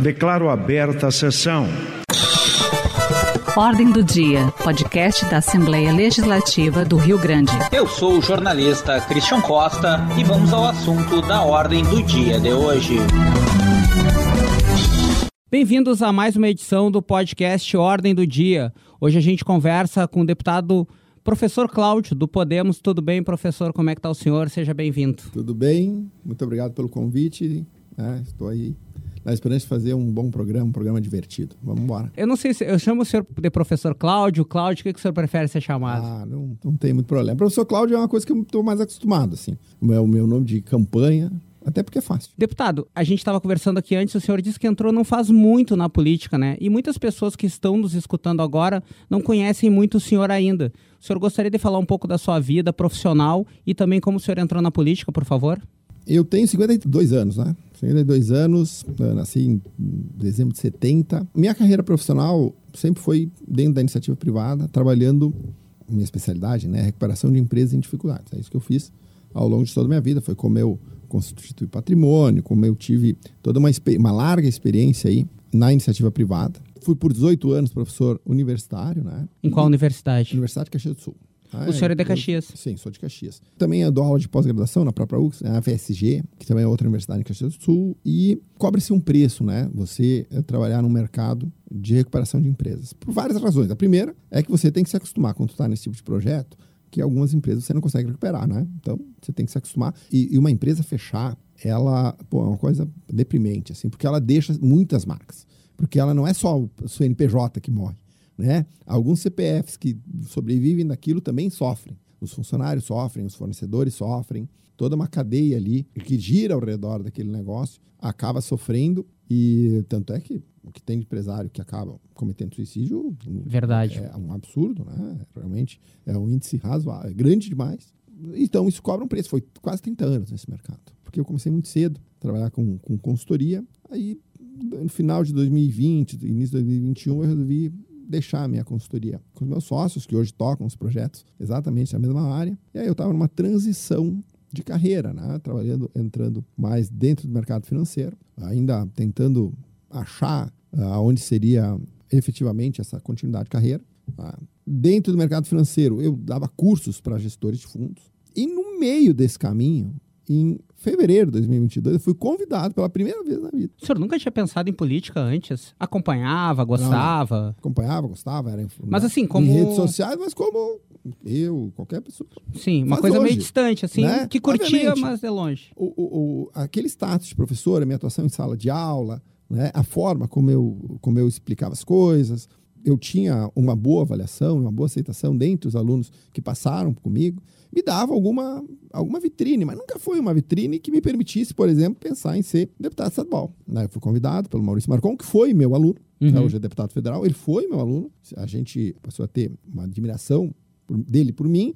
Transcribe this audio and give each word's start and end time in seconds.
Declaro 0.00 0.48
aberta 0.48 1.08
a 1.08 1.10
sessão. 1.10 1.66
Ordem 3.56 3.90
do 3.90 4.04
Dia, 4.04 4.46
podcast 4.62 5.24
da 5.24 5.38
Assembleia 5.38 5.92
Legislativa 5.92 6.84
do 6.84 6.96
Rio 6.96 7.18
Grande. 7.18 7.50
Eu 7.72 7.84
sou 7.88 8.18
o 8.18 8.22
jornalista 8.22 9.00
Christian 9.00 9.40
Costa 9.40 9.98
e 10.16 10.22
vamos 10.22 10.52
ao 10.52 10.66
assunto 10.66 11.20
da 11.22 11.42
Ordem 11.42 11.82
do 11.82 12.00
Dia 12.04 12.38
de 12.38 12.52
hoje. 12.52 12.94
Bem-vindos 15.50 16.00
a 16.00 16.12
mais 16.12 16.36
uma 16.36 16.48
edição 16.48 16.92
do 16.92 17.02
podcast 17.02 17.76
Ordem 17.76 18.14
do 18.14 18.24
Dia. 18.24 18.72
Hoje 19.00 19.18
a 19.18 19.22
gente 19.22 19.44
conversa 19.44 20.06
com 20.06 20.20
o 20.20 20.26
deputado 20.26 20.86
professor 21.24 21.68
Cláudio, 21.68 22.14
do 22.14 22.28
Podemos. 22.28 22.78
Tudo 22.80 23.02
bem, 23.02 23.20
professor? 23.20 23.72
Como 23.72 23.90
é 23.90 23.96
que 23.96 23.98
está 23.98 24.10
o 24.10 24.14
senhor? 24.14 24.48
Seja 24.48 24.72
bem-vindo. 24.72 25.24
Tudo 25.32 25.56
bem, 25.56 26.08
muito 26.24 26.44
obrigado 26.44 26.72
pelo 26.72 26.88
convite. 26.88 27.66
É, 27.98 28.20
estou 28.22 28.46
aí 28.46 28.76
na 29.24 29.32
esperança 29.32 29.60
de 29.60 29.68
fazer 29.68 29.94
um 29.94 30.10
bom 30.10 30.30
programa, 30.30 30.66
um 30.66 30.72
programa 30.72 31.00
divertido. 31.00 31.56
Vamos 31.62 31.82
embora. 31.82 32.12
Eu 32.16 32.26
não 32.26 32.36
sei 32.36 32.54
se 32.54 32.64
eu 32.64 32.78
chamo 32.78 33.02
o 33.02 33.04
senhor 33.04 33.26
de 33.40 33.50
professor 33.50 33.94
Cláudio. 33.94 34.44
Cláudio, 34.44 34.82
o 34.82 34.84
que, 34.84 34.92
que 34.92 34.98
o 34.98 35.02
senhor 35.02 35.14
prefere 35.14 35.48
ser 35.48 35.60
chamado? 35.60 36.04
Ah, 36.04 36.26
não, 36.26 36.56
não 36.64 36.76
tem 36.76 36.92
muito 36.92 37.06
problema. 37.06 37.36
Professor 37.36 37.64
Cláudio 37.64 37.96
é 37.96 37.98
uma 37.98 38.08
coisa 38.08 38.26
que 38.26 38.32
eu 38.32 38.42
estou 38.42 38.62
mais 38.62 38.80
acostumado, 38.80 39.34
assim. 39.34 39.56
É 39.90 40.00
o 40.00 40.06
meu 40.06 40.26
nome 40.26 40.44
de 40.44 40.60
campanha, 40.60 41.30
até 41.64 41.82
porque 41.82 41.98
é 41.98 42.02
fácil. 42.02 42.30
Deputado, 42.36 42.88
a 42.94 43.04
gente 43.04 43.18
estava 43.18 43.40
conversando 43.40 43.78
aqui 43.78 43.94
antes, 43.94 44.14
o 44.14 44.20
senhor 44.20 44.40
disse 44.40 44.58
que 44.58 44.66
entrou 44.66 44.92
não 44.92 45.04
faz 45.04 45.30
muito 45.30 45.76
na 45.76 45.88
política, 45.88 46.38
né? 46.38 46.56
E 46.60 46.70
muitas 46.70 46.96
pessoas 46.96 47.36
que 47.36 47.46
estão 47.46 47.76
nos 47.76 47.94
escutando 47.94 48.40
agora 48.40 48.82
não 49.10 49.20
conhecem 49.20 49.68
muito 49.68 49.98
o 49.98 50.00
senhor 50.00 50.30
ainda. 50.30 50.72
O 51.00 51.04
senhor 51.04 51.18
gostaria 51.18 51.50
de 51.50 51.58
falar 51.58 51.78
um 51.78 51.84
pouco 51.84 52.08
da 52.08 52.16
sua 52.16 52.40
vida 52.40 52.72
profissional 52.72 53.46
e 53.66 53.74
também 53.74 54.00
como 54.00 54.16
o 54.16 54.20
senhor 54.20 54.38
entrou 54.38 54.62
na 54.62 54.70
política, 54.70 55.12
por 55.12 55.24
favor? 55.24 55.60
Eu 56.08 56.24
tenho 56.24 56.48
52 56.48 57.12
anos, 57.12 57.36
né? 57.36 57.54
52 57.74 58.30
anos, 58.32 58.84
nasci 59.14 59.40
em 59.40 59.62
dezembro 60.16 60.54
de 60.54 60.58
70. 60.58 61.28
Minha 61.34 61.54
carreira 61.54 61.82
profissional 61.82 62.54
sempre 62.72 63.02
foi 63.02 63.30
dentro 63.46 63.74
da 63.74 63.82
iniciativa 63.82 64.16
privada, 64.16 64.66
trabalhando, 64.68 65.34
minha 65.88 66.02
especialidade, 66.02 66.66
né? 66.66 66.80
Recuperação 66.80 67.30
de 67.30 67.38
empresas 67.38 67.74
em 67.74 67.80
dificuldades. 67.80 68.32
É 68.32 68.40
isso 68.40 68.50
que 68.50 68.56
eu 68.56 68.60
fiz 68.60 68.90
ao 69.34 69.46
longo 69.46 69.64
de 69.64 69.74
toda 69.74 69.86
a 69.86 69.88
minha 69.88 70.00
vida. 70.00 70.22
Foi 70.22 70.34
como 70.34 70.58
eu 70.58 70.80
constituí 71.08 71.66
patrimônio, 71.66 72.42
como 72.42 72.64
eu 72.64 72.74
tive 72.74 73.16
toda 73.42 73.58
uma, 73.58 73.70
uma 73.98 74.12
larga 74.12 74.48
experiência 74.48 75.10
aí 75.10 75.26
na 75.52 75.72
iniciativa 75.72 76.10
privada. 76.10 76.58
Fui 76.80 76.96
por 76.96 77.12
18 77.12 77.52
anos 77.52 77.72
professor 77.72 78.18
universitário, 78.24 79.04
né? 79.04 79.28
Em 79.42 79.50
qual 79.50 79.66
universidade? 79.66 80.32
Universidade 80.32 80.66
de 80.66 80.70
Caxias 80.70 80.94
do 80.94 81.02
Sul. 81.02 81.16
Ah, 81.52 81.68
o 81.68 81.72
senhor 81.72 81.90
é 81.90 81.94
de 81.94 82.04
Caxias? 82.04 82.50
Eu, 82.50 82.56
sim, 82.56 82.76
sou 82.76 82.92
de 82.92 82.98
Caxias. 82.98 83.40
Também 83.56 83.90
dou 83.90 84.04
aula 84.04 84.18
de 84.18 84.28
pós-graduação 84.28 84.84
na 84.84 84.92
própria 84.92 85.18
UX, 85.18 85.42
a 85.42 85.60
FSG, 85.62 86.22
que 86.38 86.46
também 86.46 86.64
é 86.64 86.66
outra 86.66 86.86
universidade 86.86 87.20
em 87.20 87.24
Caxias 87.24 87.56
do 87.56 87.62
Sul, 87.62 87.96
e 88.04 88.40
cobra-se 88.58 88.92
um 88.92 89.00
preço, 89.00 89.42
né? 89.44 89.70
Você 89.74 90.26
é, 90.30 90.42
trabalhar 90.42 90.82
no 90.82 90.90
mercado 90.90 91.50
de 91.70 91.94
recuperação 91.94 92.40
de 92.40 92.48
empresas. 92.48 92.92
Por 92.92 93.12
várias 93.12 93.40
razões. 93.40 93.70
A 93.70 93.76
primeira 93.76 94.14
é 94.30 94.42
que 94.42 94.50
você 94.50 94.70
tem 94.70 94.84
que 94.84 94.90
se 94.90 94.96
acostumar 94.96 95.34
quando 95.34 95.50
está 95.50 95.66
nesse 95.66 95.84
tipo 95.84 95.96
de 95.96 96.02
projeto, 96.02 96.56
que 96.90 97.00
algumas 97.00 97.34
empresas 97.34 97.64
você 97.64 97.74
não 97.74 97.80
consegue 97.80 98.08
recuperar, 98.08 98.46
né? 98.46 98.66
Então, 98.80 98.98
você 99.20 99.32
tem 99.32 99.44
que 99.44 99.52
se 99.52 99.58
acostumar. 99.58 99.94
E, 100.12 100.34
e 100.34 100.38
uma 100.38 100.50
empresa 100.50 100.82
fechar, 100.82 101.36
ela 101.62 102.12
pô, 102.30 102.44
é 102.44 102.48
uma 102.48 102.58
coisa 102.58 102.88
deprimente, 103.12 103.72
assim, 103.72 103.88
porque 103.88 104.06
ela 104.06 104.20
deixa 104.20 104.56
muitas 104.60 105.04
marcas. 105.04 105.46
Porque 105.76 105.98
ela 105.98 106.12
não 106.12 106.26
é 106.26 106.34
só 106.34 106.58
o 106.58 106.70
CNPJ 106.88 107.60
que 107.60 107.70
morre 107.70 107.94
né? 108.38 108.64
Alguns 108.86 109.20
CPFs 109.20 109.76
que 109.76 109.98
sobrevivem 110.22 110.86
daquilo 110.86 111.20
também 111.20 111.50
sofrem. 111.50 111.98
Os 112.20 112.32
funcionários 112.32 112.84
sofrem, 112.84 113.26
os 113.26 113.34
fornecedores 113.34 113.94
sofrem, 113.94 114.48
toda 114.76 114.96
uma 114.96 115.06
cadeia 115.06 115.56
ali 115.56 115.84
que 116.04 116.18
gira 116.18 116.54
ao 116.54 116.60
redor 116.60 117.02
daquele 117.02 117.30
negócio 117.30 117.80
acaba 117.98 118.40
sofrendo 118.40 119.04
e 119.28 119.84
tanto 119.88 120.12
é 120.12 120.20
que 120.20 120.40
o 120.62 120.70
que 120.70 120.80
tem 120.80 120.98
de 120.98 121.04
empresário 121.04 121.50
que 121.50 121.60
acaba 121.60 121.98
cometendo 122.14 122.54
suicídio 122.54 123.16
verdade. 123.44 123.98
é 123.98 124.16
um 124.16 124.32
absurdo 124.32 124.84
né? 124.84 125.20
Realmente 125.34 125.80
é 126.06 126.16
um 126.16 126.28
índice 126.28 126.56
razoável 126.56 127.10
é 127.10 127.14
grande 127.14 127.48
demais. 127.48 127.92
Então 128.34 128.68
isso 128.68 128.82
cobra 128.82 129.04
um 129.04 129.08
preço. 129.08 129.28
Foi 129.28 129.42
quase 129.60 129.82
30 129.82 130.04
anos 130.04 130.30
nesse 130.30 130.48
mercado 130.48 130.80
porque 131.08 131.18
eu 131.18 131.24
comecei 131.24 131.50
muito 131.50 131.68
cedo 131.68 131.98
a 132.18 132.20
trabalhar 132.20 132.50
com, 132.50 132.78
com 132.78 132.98
consultoria. 132.98 133.64
Aí 133.90 134.20
no 134.62 134.88
final 134.88 135.24
de 135.24 135.32
2020 135.32 136.14
início 136.26 136.58
de 136.58 136.64
2021 136.64 137.22
eu 137.22 137.28
resolvi 137.28 137.72
deixar 138.08 138.44
a 138.44 138.48
minha 138.48 138.64
consultoria 138.64 139.20
com 139.34 139.44
os 139.44 139.50
meus 139.50 139.64
sócios, 139.64 140.06
que 140.06 140.16
hoje 140.16 140.32
tocam 140.32 140.66
os 140.66 140.74
projetos 140.74 141.24
exatamente 141.38 141.92
na 141.92 141.98
mesma 141.98 142.22
área. 142.34 142.58
E 142.74 142.78
aí 142.78 142.86
eu 142.86 142.92
estava 142.92 143.12
numa 143.12 143.28
transição 143.28 144.22
de 144.52 144.62
carreira, 144.62 145.12
né? 145.12 145.38
trabalhando, 145.40 145.90
entrando 145.94 146.44
mais 146.56 146.88
dentro 146.88 147.28
do 147.28 147.34
mercado 147.34 147.66
financeiro, 147.66 148.16
ainda 148.38 148.86
tentando 148.94 149.52
achar 149.90 150.52
uh, 150.72 151.16
seria 151.18 151.78
efetivamente 152.10 152.80
essa 152.80 152.98
continuidade 153.00 153.44
de 153.44 153.50
carreira. 153.50 153.82
Uh, 154.08 154.46
dentro 154.66 155.12
do 155.12 155.18
mercado 155.18 155.46
financeiro, 155.46 156.00
eu 156.00 156.16
dava 156.16 156.48
cursos 156.48 157.00
para 157.00 157.18
gestores 157.18 157.60
de 157.60 157.66
fundos. 157.66 158.02
E 158.34 158.46
no 158.46 158.78
meio 158.78 159.12
desse 159.12 159.38
caminho, 159.38 159.94
em 160.28 160.58
fevereiro 160.78 161.26
de 161.26 161.32
2022, 161.32 161.94
eu 161.94 162.00
fui 162.00 162.14
convidado 162.14 162.72
pela 162.72 162.88
primeira 162.88 163.22
vez 163.22 163.42
na 163.42 163.50
vida. 163.50 163.72
O 163.82 163.84
senhor 163.84 163.98
nunca 163.98 164.18
tinha 164.18 164.30
pensado 164.30 164.70
em 164.70 164.72
política 164.72 165.20
antes? 165.20 165.74
Acompanhava, 165.78 166.64
gostava? 166.64 167.42
Não, 167.42 167.50
acompanhava, 167.50 168.06
gostava, 168.06 168.50
era 168.50 168.66
Mas 168.86 169.04
assim, 169.04 169.26
como... 169.26 169.46
Em 169.46 169.50
redes 169.50 169.74
sociais, 169.74 170.16
mas 170.18 170.32
como 170.32 170.80
eu, 171.24 171.72
qualquer 171.74 172.00
pessoa. 172.00 172.28
Sim, 172.54 172.84
uma 172.84 172.98
coisa 172.98 173.20
meio 173.20 173.36
distante, 173.36 173.84
assim, 173.84 174.02
né? 174.02 174.28
que 174.28 174.40
curtia, 174.40 174.90
Obviamente, 174.90 175.00
mas 175.00 175.24
é 175.24 175.30
longe. 175.30 175.72
O, 175.76 175.86
o, 175.96 176.44
o, 176.44 176.50
aquele 176.54 176.86
status 176.86 177.26
de 177.26 177.34
professor, 177.34 177.82
a 177.82 177.84
minha 177.84 177.96
atuação 177.96 178.24
em 178.24 178.28
sala 178.28 178.56
de 178.56 178.70
aula, 178.70 179.20
né? 179.50 179.72
a 179.74 179.82
forma 179.82 180.28
como 180.28 180.50
eu, 180.50 180.98
como 181.00 181.18
eu 181.18 181.26
explicava 181.26 181.72
as 181.72 181.82
coisas, 181.82 182.48
eu 182.84 182.96
tinha 182.96 183.50
uma 183.54 183.74
boa 183.74 184.02
avaliação, 184.02 184.58
uma 184.58 184.72
boa 184.72 184.86
aceitação 184.86 185.36
dentre 185.36 185.68
os 185.68 185.76
alunos 185.76 186.10
que 186.32 186.40
passaram 186.40 186.92
comigo 186.94 187.42
me 187.72 187.82
dava 187.82 188.12
alguma, 188.12 188.64
alguma 188.92 189.20
vitrine, 189.20 189.64
mas 189.64 189.76
nunca 189.76 189.98
foi 189.98 190.18
uma 190.18 190.32
vitrine 190.32 190.78
que 190.78 190.90
me 190.90 191.00
permitisse, 191.00 191.52
por 191.52 191.68
exemplo, 191.68 192.00
pensar 192.00 192.36
em 192.36 192.42
ser 192.42 192.70
deputado 192.78 193.10
estadual. 193.10 193.52
Né? 193.66 193.84
Eu 193.84 193.88
fui 193.88 194.00
convidado 194.00 194.48
pelo 194.48 194.62
Maurício 194.62 194.90
Marcon, 194.90 195.16
que 195.16 195.24
foi 195.24 195.52
meu 195.52 195.74
aluno, 195.74 195.96
uhum. 196.20 196.30
né? 196.30 196.40
hoje 196.40 196.56
é 196.56 196.58
deputado 196.58 196.92
federal, 196.92 197.24
ele 197.24 197.34
foi 197.34 197.66
meu 197.66 197.80
aluno. 197.80 198.10
A 198.36 198.46
gente 198.46 198.96
passou 199.02 199.24
a 199.24 199.28
ter 199.28 199.52
uma 199.70 199.84
admiração 199.84 200.52
dele 200.88 201.32
por 201.32 201.46
mim, 201.46 201.74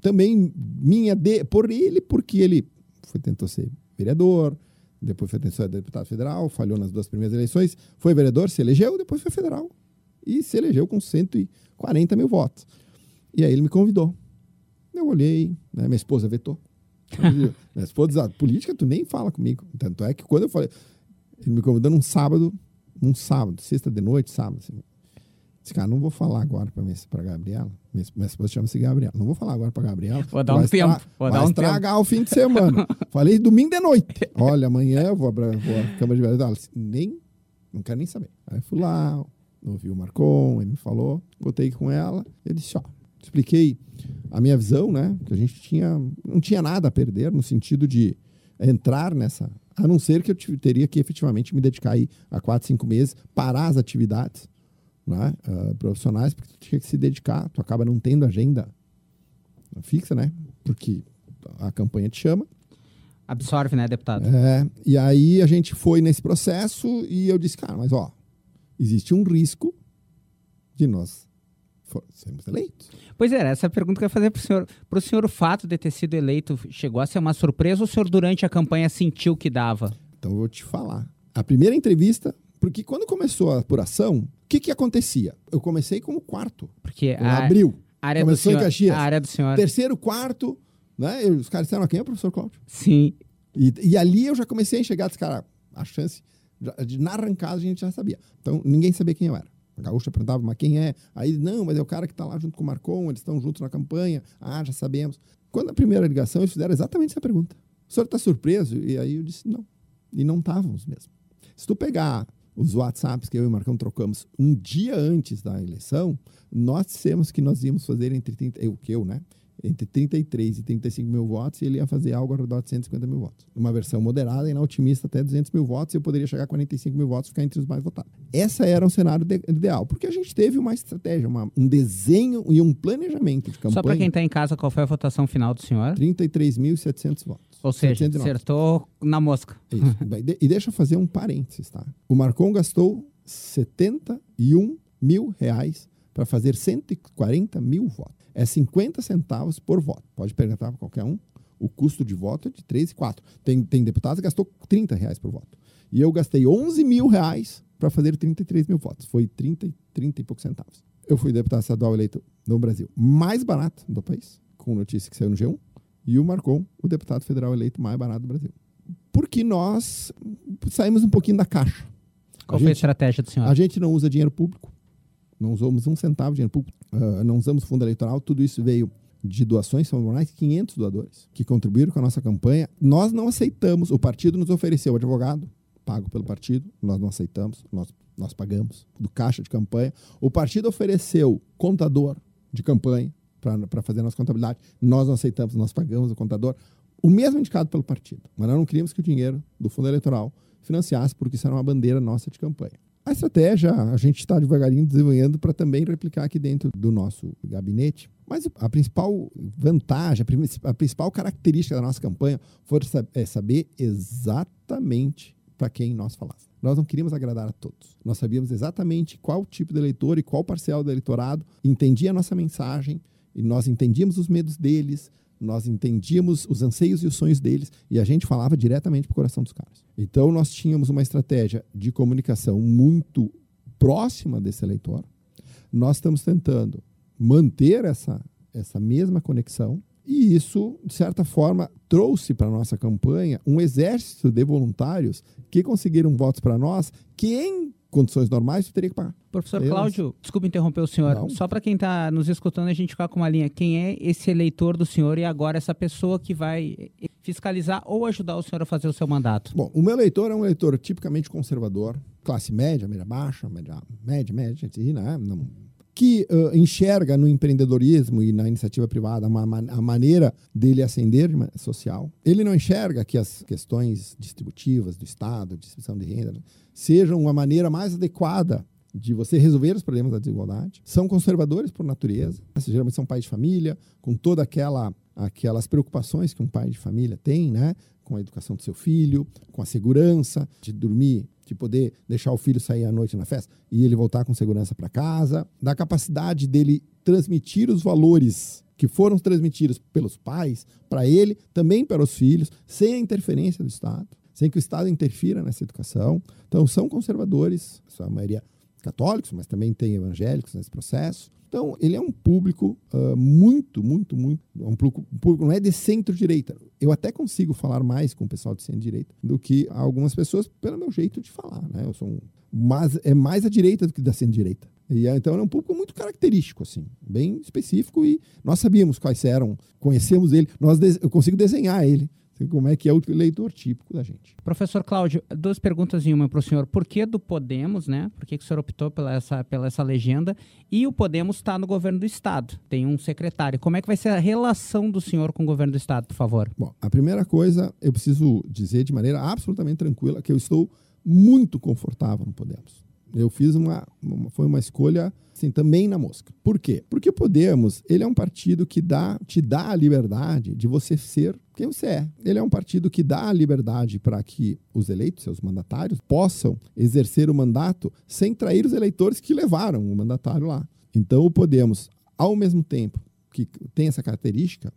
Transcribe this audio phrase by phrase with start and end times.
[0.00, 2.68] também minha de, por ele, porque ele
[3.02, 4.56] foi, tentou ser vereador,
[5.02, 8.96] depois foi tentou ser deputado federal, falhou nas duas primeiras eleições, foi vereador, se elegeu,
[8.96, 9.68] depois foi federal.
[10.26, 12.66] E se elegeu com 140 mil votos.
[13.34, 14.14] E aí ele me convidou.
[14.92, 15.84] Eu olhei, né?
[15.84, 16.58] minha esposa vetou.
[17.18, 19.64] minha esposa diz, política tu nem fala comigo.
[19.78, 20.68] Tanto é que quando eu falei,
[21.38, 22.52] ele me convidou num sábado,
[23.00, 24.82] num sábado, sexta de noite, sábado, assim.
[25.66, 27.70] Disse, cara, não vou falar agora para para Gabriela.
[27.92, 29.12] Minha, minha esposa chama-se Gabriela.
[29.16, 30.22] Não vou falar agora para Gabriela.
[30.30, 31.00] Vou dar um tempo.
[31.18, 32.00] Vou vai dar um estragar tempo.
[32.02, 32.86] o fim de semana.
[33.10, 34.30] Falei domingo de noite.
[34.36, 36.70] Olha, amanhã eu vou para a Câmara de Vereadores.
[36.72, 37.18] Nem,
[37.72, 38.30] não quero nem saber.
[38.46, 39.24] Aí fui lá,
[39.64, 42.24] ouvi o Marcon, ele me falou, botei com ela.
[42.44, 42.82] Ele disse, ó,
[43.22, 43.78] expliquei
[44.30, 45.16] a minha visão, né?
[45.24, 48.16] Que a gente tinha, não tinha nada a perder no sentido de
[48.58, 52.66] entrar nessa, a não ser que eu teria que efetivamente me dedicar aí a quatro,
[52.66, 54.48] cinco meses, parar as atividades
[55.06, 58.68] né, uh, profissionais, porque tu tinha que se dedicar, tu acaba não tendo agenda
[59.82, 60.32] fixa, né?
[60.64, 61.04] Porque
[61.58, 62.46] a campanha te chama.
[63.28, 64.26] Absorve, né, deputado?
[64.26, 68.10] É, e aí a gente foi nesse processo e eu disse, cara, mas ó,
[68.78, 69.74] existe um risco
[70.74, 71.26] de nós
[72.12, 72.90] sermos eleitos.
[73.16, 74.68] Pois é, essa pergunta que eu ia fazer para o senhor.
[74.88, 77.84] Para o senhor, o fato de ter sido eleito chegou a ser uma surpresa ou
[77.84, 79.96] o senhor, durante a campanha, sentiu que dava?
[80.18, 81.08] Então, eu vou te falar.
[81.34, 85.34] A primeira entrevista, porque quando começou a apuração, o que, que acontecia?
[85.50, 86.68] Eu comecei como quarto.
[86.82, 87.74] Porque a abril.
[88.00, 88.96] Área Começou do senhor, em Caxias.
[88.96, 89.56] A área do senhor.
[89.56, 90.58] Terceiro, quarto,
[90.98, 91.24] né?
[91.26, 92.60] os caras disseram, quem é o professor Cláudio?
[92.66, 93.14] Sim.
[93.54, 95.44] E, e ali eu já comecei a enxergar, disse, cara,
[95.74, 96.22] a chance
[96.60, 98.18] De- na arrancada a gente já sabia.
[98.40, 99.46] Então ninguém sabia quem eu era.
[99.76, 100.94] A gaúcha perguntava, mas quem é?
[101.14, 103.38] Aí, não, mas é o cara que está lá junto com o Marcon, eles estão
[103.40, 104.22] juntos na campanha.
[104.40, 105.20] Ah, já sabemos.
[105.50, 107.54] Quando a primeira ligação, eles fizeram exatamente essa pergunta.
[107.86, 108.76] O senhor está surpreso?
[108.78, 109.66] E aí eu disse, não.
[110.12, 111.10] E não estávamos mesmo.
[111.54, 115.62] Se tu pegar os WhatsApps que eu e o Marcão trocamos um dia antes da
[115.62, 116.18] eleição,
[116.50, 119.20] nós dissemos que nós íamos fazer entre 30, eu que eu, né?
[119.64, 123.06] Entre 33 e 35 mil votos e ele ia fazer algo ao redor de 150
[123.06, 123.46] mil votos.
[123.54, 126.46] Uma versão moderada e na otimista até 200 mil votos e eu poderia chegar a
[126.46, 128.12] 45 mil votos e ficar entre os mais votados.
[128.32, 132.44] Essa era o cenário de- ideal, porque a gente teve uma estratégia, uma- um desenho
[132.50, 133.74] e um planejamento de campanha.
[133.74, 135.94] Só para quem está em casa, qual foi a votação final do senhor?
[135.94, 137.58] 33.700 votos.
[137.62, 138.30] Ou seja, 709.
[138.30, 139.56] acertou na mosca.
[139.72, 139.84] Isso.
[140.40, 141.84] E deixa eu fazer um parênteses, tá?
[142.08, 148.16] O Marcon gastou 71 mil reais para fazer 140 mil votos.
[148.34, 150.02] É 50 centavos por voto.
[150.16, 151.18] Pode perguntar para qualquer um.
[151.58, 153.22] O custo de voto é de 3 e 4.
[153.44, 155.58] Tem, tem deputados que gastou 30 reais por voto.
[155.92, 159.04] E eu gastei 11 mil reais para fazer 33 mil votos.
[159.04, 160.82] Foi 30, e- 30 e poucos centavos.
[161.06, 165.28] Eu fui deputado estadual eleito no Brasil mais barato do país, com notícia que saiu
[165.28, 165.58] no G1.
[166.06, 168.50] E o Marcon, o deputado federal eleito mais barato do Brasil
[169.16, 170.12] porque nós
[170.70, 171.86] saímos um pouquinho da caixa.
[172.46, 173.48] Qual a, foi a gente, estratégia do senhor?
[173.48, 174.70] a gente não usa dinheiro público,
[175.38, 178.90] não usamos um centavo de dinheiro público, ah, não usamos fundo eleitoral, tudo isso veio
[179.22, 182.68] de doações, são mais de 500 doadores que contribuíram com a nossa campanha.
[182.80, 185.48] Nós não aceitamos, o partido nos ofereceu advogado,
[185.84, 189.92] pago pelo partido, nós não aceitamos, nós, nós pagamos do caixa de campanha.
[190.20, 192.16] O partido ofereceu contador
[192.52, 193.12] de campanha
[193.70, 196.54] para fazer a nossa contabilidade, nós não aceitamos, nós pagamos o contador.
[197.02, 200.32] O mesmo indicado pelo partido, mas nós não queríamos que o dinheiro do fundo eleitoral
[200.62, 202.72] financiasse, porque isso era uma bandeira nossa de campanha.
[203.06, 208.10] A estratégia a gente está devagarinho desenvolvendo para também replicar aqui dentro do nosso gabinete.
[208.28, 210.26] Mas a principal vantagem,
[210.64, 212.80] a, principal característica da nossa campanha foi
[213.14, 216.50] é saber exatamente para quem nós falávamos.
[216.60, 217.96] Nós não queríamos agradar a todos.
[218.04, 222.34] Nós sabíamos exatamente qual tipo de eleitor e qual parcial do eleitorado entendia a nossa
[222.34, 223.00] mensagem
[223.36, 227.98] e nós entendíamos os medos deles, nós entendíamos os anseios e os sonhos deles e
[227.98, 229.84] a gente falava diretamente para o coração dos caras.
[229.96, 233.32] Então nós tínhamos uma estratégia de comunicação muito
[233.78, 235.04] próxima desse eleitor.
[235.72, 236.82] Nós estamos tentando
[237.18, 243.40] manter essa, essa mesma conexão e isso, de certa forma, trouxe para a nossa campanha
[243.44, 248.94] um exército de voluntários que conseguiram votos para nós que, em condições normais, teria que
[248.96, 249.14] pagar.
[249.32, 251.14] Professor Eu- Cláudio, desculpa interromper o senhor.
[251.14, 251.28] Não.
[251.30, 253.48] Só para quem está nos escutando, a gente ficar com uma linha.
[253.48, 256.90] Quem é esse eleitor do senhor e agora essa pessoa que vai
[257.22, 259.52] fiscalizar ou ajudar o senhor a fazer o seu mandato?
[259.56, 264.34] Bom, o meu eleitor é um eleitor tipicamente conservador, classe média, média baixa, média, média,
[264.34, 265.18] média, né?
[265.18, 265.48] Não-
[265.96, 271.28] que ãh, enxerga no empreendedorismo e na iniciativa privada uma, ma- a maneira dele ascender
[271.30, 272.12] de ma- social.
[272.22, 276.34] Ele não enxerga que as questões distributivas do Estado, distribuição de renda,
[276.74, 278.62] sejam uma maneira mais adequada
[278.94, 280.82] de você resolver os problemas da desigualdade.
[280.84, 286.42] São conservadores por natureza, geralmente são pais de família, com toda aquela aquelas preocupações que
[286.42, 287.74] um pai de família tem, né?
[288.06, 292.38] Com a educação do seu filho, com a segurança de dormir, de poder deixar o
[292.38, 296.46] filho sair à noite na festa e ele voltar com segurança para casa, da capacidade
[296.46, 302.50] dele transmitir os valores que foram transmitidos pelos pais para ele, também para os filhos,
[302.64, 306.22] sem a interferência do Estado, sem que o Estado interfira nessa educação.
[306.46, 308.42] Então, são conservadores, sua maioria
[308.82, 311.28] católicos, mas também tem evangélicos nesse processo.
[311.48, 314.42] Então, ele é um público ah, muito, muito, muito.
[314.56, 316.56] Um público, um público não é de centro-direita.
[316.80, 320.78] Eu até consigo falar mais com o pessoal de centro-direita do que algumas pessoas, pelo
[320.78, 321.62] meu jeito de falar.
[321.72, 321.84] Né?
[321.84, 322.18] Eu sou um,
[322.52, 324.68] mas é mais à direita do que da centro-direita.
[324.88, 329.24] E ah, então é um público muito característico, assim, bem específico, e nós sabíamos quais
[329.24, 332.08] eram, conhecemos ele, nós eu consigo desenhar ele,
[332.44, 334.36] como é que é o leitor típico da gente.
[334.44, 336.66] Professor Cláudio, duas perguntas em uma para o senhor.
[336.66, 338.10] Por que do Podemos, né?
[338.16, 340.36] Por que, que o senhor optou pela essa, pela essa legenda?
[340.70, 343.58] E o Podemos está no governo do Estado, tem um secretário.
[343.58, 346.14] Como é que vai ser a relação do senhor com o governo do Estado, por
[346.14, 346.50] favor?
[346.58, 350.70] Bom, a primeira coisa, eu preciso dizer de maneira absolutamente tranquila que eu estou
[351.04, 352.85] muito confortável no Podemos.
[353.14, 356.32] Eu fiz uma, uma- foi uma escolha assim, também na mosca.
[356.42, 356.82] Por quê?
[356.88, 361.38] Porque Podemos, ele é um partido que dá, te dá a liberdade de você ser
[361.54, 362.08] quem você é.
[362.24, 366.58] Ele é um partido que dá a liberdade para que os eleitos, seus mandatários, possam
[366.76, 370.66] exercer o mandato sem trair os eleitores que levaram o mandatário lá.
[370.94, 372.98] Então o Podemos, ao mesmo tempo
[373.32, 374.72] que tem essa característica,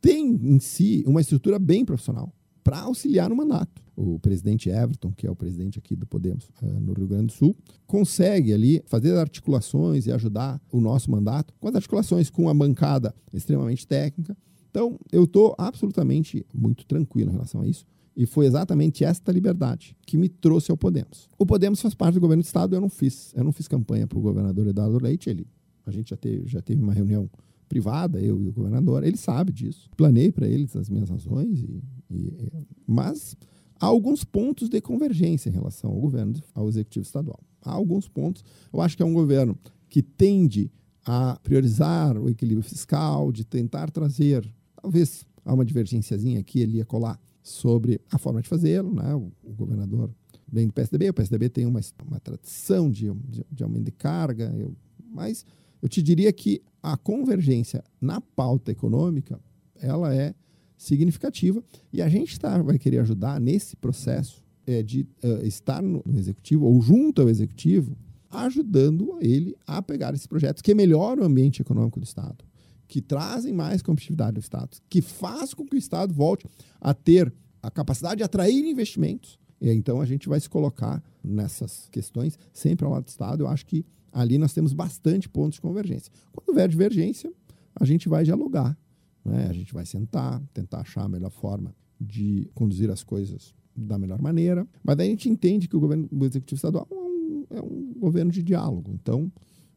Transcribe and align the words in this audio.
tem 0.00 0.24
em 0.34 0.58
si 0.60 1.02
uma 1.06 1.20
estrutura 1.20 1.58
bem 1.58 1.84
profissional 1.84 2.32
para 2.62 2.80
auxiliar 2.80 3.28
no 3.28 3.36
mandato. 3.36 3.82
O 3.96 4.18
presidente 4.18 4.70
Everton, 4.70 5.12
que 5.12 5.26
é 5.26 5.30
o 5.30 5.36
presidente 5.36 5.78
aqui 5.78 5.94
do 5.94 6.06
Podemos 6.06 6.48
eh, 6.62 6.66
no 6.66 6.92
Rio 6.92 7.06
Grande 7.06 7.26
do 7.26 7.32
Sul, 7.32 7.56
consegue 7.86 8.52
ali 8.52 8.82
fazer 8.86 9.14
articulações 9.16 10.06
e 10.06 10.12
ajudar 10.12 10.60
o 10.72 10.80
nosso 10.80 11.10
mandato 11.10 11.52
com 11.60 11.68
as 11.68 11.74
articulações 11.74 12.30
com 12.30 12.48
a 12.48 12.54
bancada 12.54 13.14
extremamente 13.32 13.86
técnica. 13.86 14.36
Então, 14.70 14.98
eu 15.10 15.24
estou 15.24 15.54
absolutamente 15.58 16.46
muito 16.54 16.86
tranquilo 16.86 17.30
em 17.30 17.32
relação 17.32 17.62
a 17.62 17.66
isso 17.66 17.84
E 18.16 18.24
foi 18.24 18.46
exatamente 18.46 19.04
esta 19.04 19.32
liberdade 19.32 19.96
que 20.06 20.16
me 20.16 20.28
trouxe 20.28 20.70
ao 20.70 20.76
Podemos. 20.76 21.28
O 21.38 21.44
Podemos 21.44 21.80
faz 21.80 21.94
parte 21.94 22.14
do 22.14 22.20
governo 22.20 22.42
do 22.42 22.46
estado, 22.46 22.74
eu 22.74 22.80
não 22.80 22.88
fiz. 22.88 23.32
Eu 23.34 23.44
não 23.44 23.52
fiz 23.52 23.66
campanha 23.66 24.06
para 24.06 24.18
o 24.18 24.22
governador 24.22 24.66
Eduardo 24.66 25.02
Leite, 25.02 25.28
ele, 25.28 25.46
a 25.84 25.90
gente 25.90 26.10
já 26.10 26.16
teve, 26.16 26.46
já 26.46 26.62
teve 26.62 26.80
uma 26.80 26.92
reunião 26.92 27.28
privada, 27.70 28.20
eu 28.20 28.42
e 28.42 28.48
o 28.48 28.52
governador, 28.52 29.04
ele 29.04 29.16
sabe 29.16 29.52
disso. 29.52 29.88
Planei 29.96 30.32
para 30.32 30.46
eles 30.46 30.74
as 30.74 30.90
minhas 30.90 31.08
razões, 31.08 31.62
e, 31.62 31.80
e, 32.10 32.52
mas 32.84 33.36
há 33.78 33.86
alguns 33.86 34.24
pontos 34.24 34.68
de 34.68 34.80
convergência 34.80 35.48
em 35.48 35.52
relação 35.52 35.90
ao 35.90 36.00
governo, 36.00 36.34
ao 36.52 36.68
executivo 36.68 37.04
estadual. 37.04 37.38
Há 37.62 37.70
alguns 37.70 38.08
pontos. 38.08 38.44
Eu 38.72 38.80
acho 38.80 38.96
que 38.96 39.02
é 39.04 39.06
um 39.06 39.14
governo 39.14 39.56
que 39.88 40.02
tende 40.02 40.68
a 41.06 41.38
priorizar 41.44 42.18
o 42.18 42.28
equilíbrio 42.28 42.68
fiscal, 42.68 43.30
de 43.30 43.44
tentar 43.44 43.88
trazer, 43.90 44.44
talvez 44.82 45.24
há 45.44 45.54
uma 45.54 45.64
divergênciazinha 45.64 46.40
aqui, 46.40 46.58
ele 46.58 46.78
ia 46.78 46.84
colar 46.84 47.18
sobre 47.40 48.00
a 48.10 48.18
forma 48.18 48.42
de 48.42 48.48
fazê-lo, 48.48 48.92
né? 48.92 49.14
O, 49.14 49.30
o, 49.44 49.52
governador 49.54 50.10
vem 50.52 50.66
do 50.66 50.72
PSDB, 50.72 51.08
o 51.08 51.14
PSDB 51.14 51.48
tem 51.48 51.66
uma, 51.66 51.80
uma 52.06 52.18
tradição 52.18 52.90
de, 52.90 53.12
de, 53.28 53.46
de 53.50 53.62
aumento 53.62 53.84
de 53.84 53.92
carga, 53.92 54.52
eu, 54.58 54.74
mas 55.08 55.46
eu 55.82 55.88
te 55.88 56.02
diria 56.02 56.32
que 56.32 56.62
a 56.82 56.96
convergência 56.96 57.84
na 58.00 58.20
pauta 58.20 58.70
econômica 58.70 59.40
ela 59.80 60.14
é 60.14 60.34
significativa 60.76 61.62
e 61.92 62.00
a 62.00 62.08
gente 62.08 62.38
tá, 62.38 62.60
vai 62.62 62.78
querer 62.78 62.98
ajudar 63.00 63.40
nesse 63.40 63.76
processo 63.76 64.42
é, 64.66 64.82
de 64.82 65.06
uh, 65.22 65.44
estar 65.44 65.82
no, 65.82 66.02
no, 66.06 66.18
executivo 66.18 66.64
ou 66.64 66.80
junto 66.80 67.20
ao 67.20 67.28
executivo, 67.28 67.96
ajudando 68.30 69.18
ele 69.20 69.56
a 69.66 69.82
pegar 69.82 70.14
esses 70.14 70.26
projetos 70.26 70.62
que 70.62 70.74
melhoram 70.74 71.22
o 71.22 71.26
ambiente 71.26 71.60
econômico 71.60 72.00
do 72.00 72.04
Estado, 72.04 72.44
que 72.86 73.02
trazem 73.02 73.52
mais 73.52 73.82
competitividade 73.82 74.36
ao 74.36 74.40
Estado, 74.40 74.78
que 74.88 75.02
faz 75.02 75.52
com 75.52 75.66
que 75.66 75.76
o 75.76 75.78
Estado 75.78 76.14
volte 76.14 76.46
a 76.80 76.94
ter 76.94 77.32
a 77.62 77.70
capacidade 77.70 78.18
de 78.18 78.24
atrair 78.24 78.64
investimentos. 78.64 79.38
E 79.60 79.68
então 79.70 80.00
a 80.00 80.06
gente 80.06 80.28
vai 80.28 80.40
se 80.40 80.48
colocar 80.48 81.02
nessas 81.22 81.88
questões 81.90 82.38
sempre 82.52 82.86
ao 82.86 82.92
lado 82.92 83.04
do 83.04 83.08
Estado. 83.08 83.42
Eu 83.42 83.48
acho 83.48 83.66
que 83.66 83.84
ali 84.12 84.38
nós 84.38 84.52
temos 84.52 84.72
bastante 84.72 85.28
pontos 85.28 85.54
de 85.54 85.60
convergência. 85.60 86.12
Quando 86.32 86.48
houver 86.48 86.68
divergência, 86.68 87.32
a 87.74 87.84
gente 87.84 88.08
vai 88.08 88.24
dialogar, 88.24 88.76
né? 89.24 89.46
a 89.48 89.52
gente 89.52 89.72
vai 89.72 89.86
sentar, 89.86 90.42
tentar 90.52 90.80
achar 90.80 91.04
a 91.04 91.08
melhor 91.08 91.30
forma 91.30 91.74
de 92.00 92.48
conduzir 92.54 92.90
as 92.90 93.02
coisas 93.02 93.54
da 93.76 93.98
melhor 93.98 94.20
maneira. 94.20 94.66
Mas 94.82 94.96
daí 94.96 95.08
a 95.08 95.10
gente 95.10 95.28
entende 95.28 95.68
que 95.68 95.76
o 95.76 95.80
governo 95.80 96.08
executivo 96.22 96.56
estadual 96.56 96.88
é 96.90 96.94
um, 96.94 97.46
é 97.50 97.60
um 97.60 97.94
governo 97.98 98.32
de 98.32 98.42
diálogo. 98.42 98.92
Então, 98.92 99.30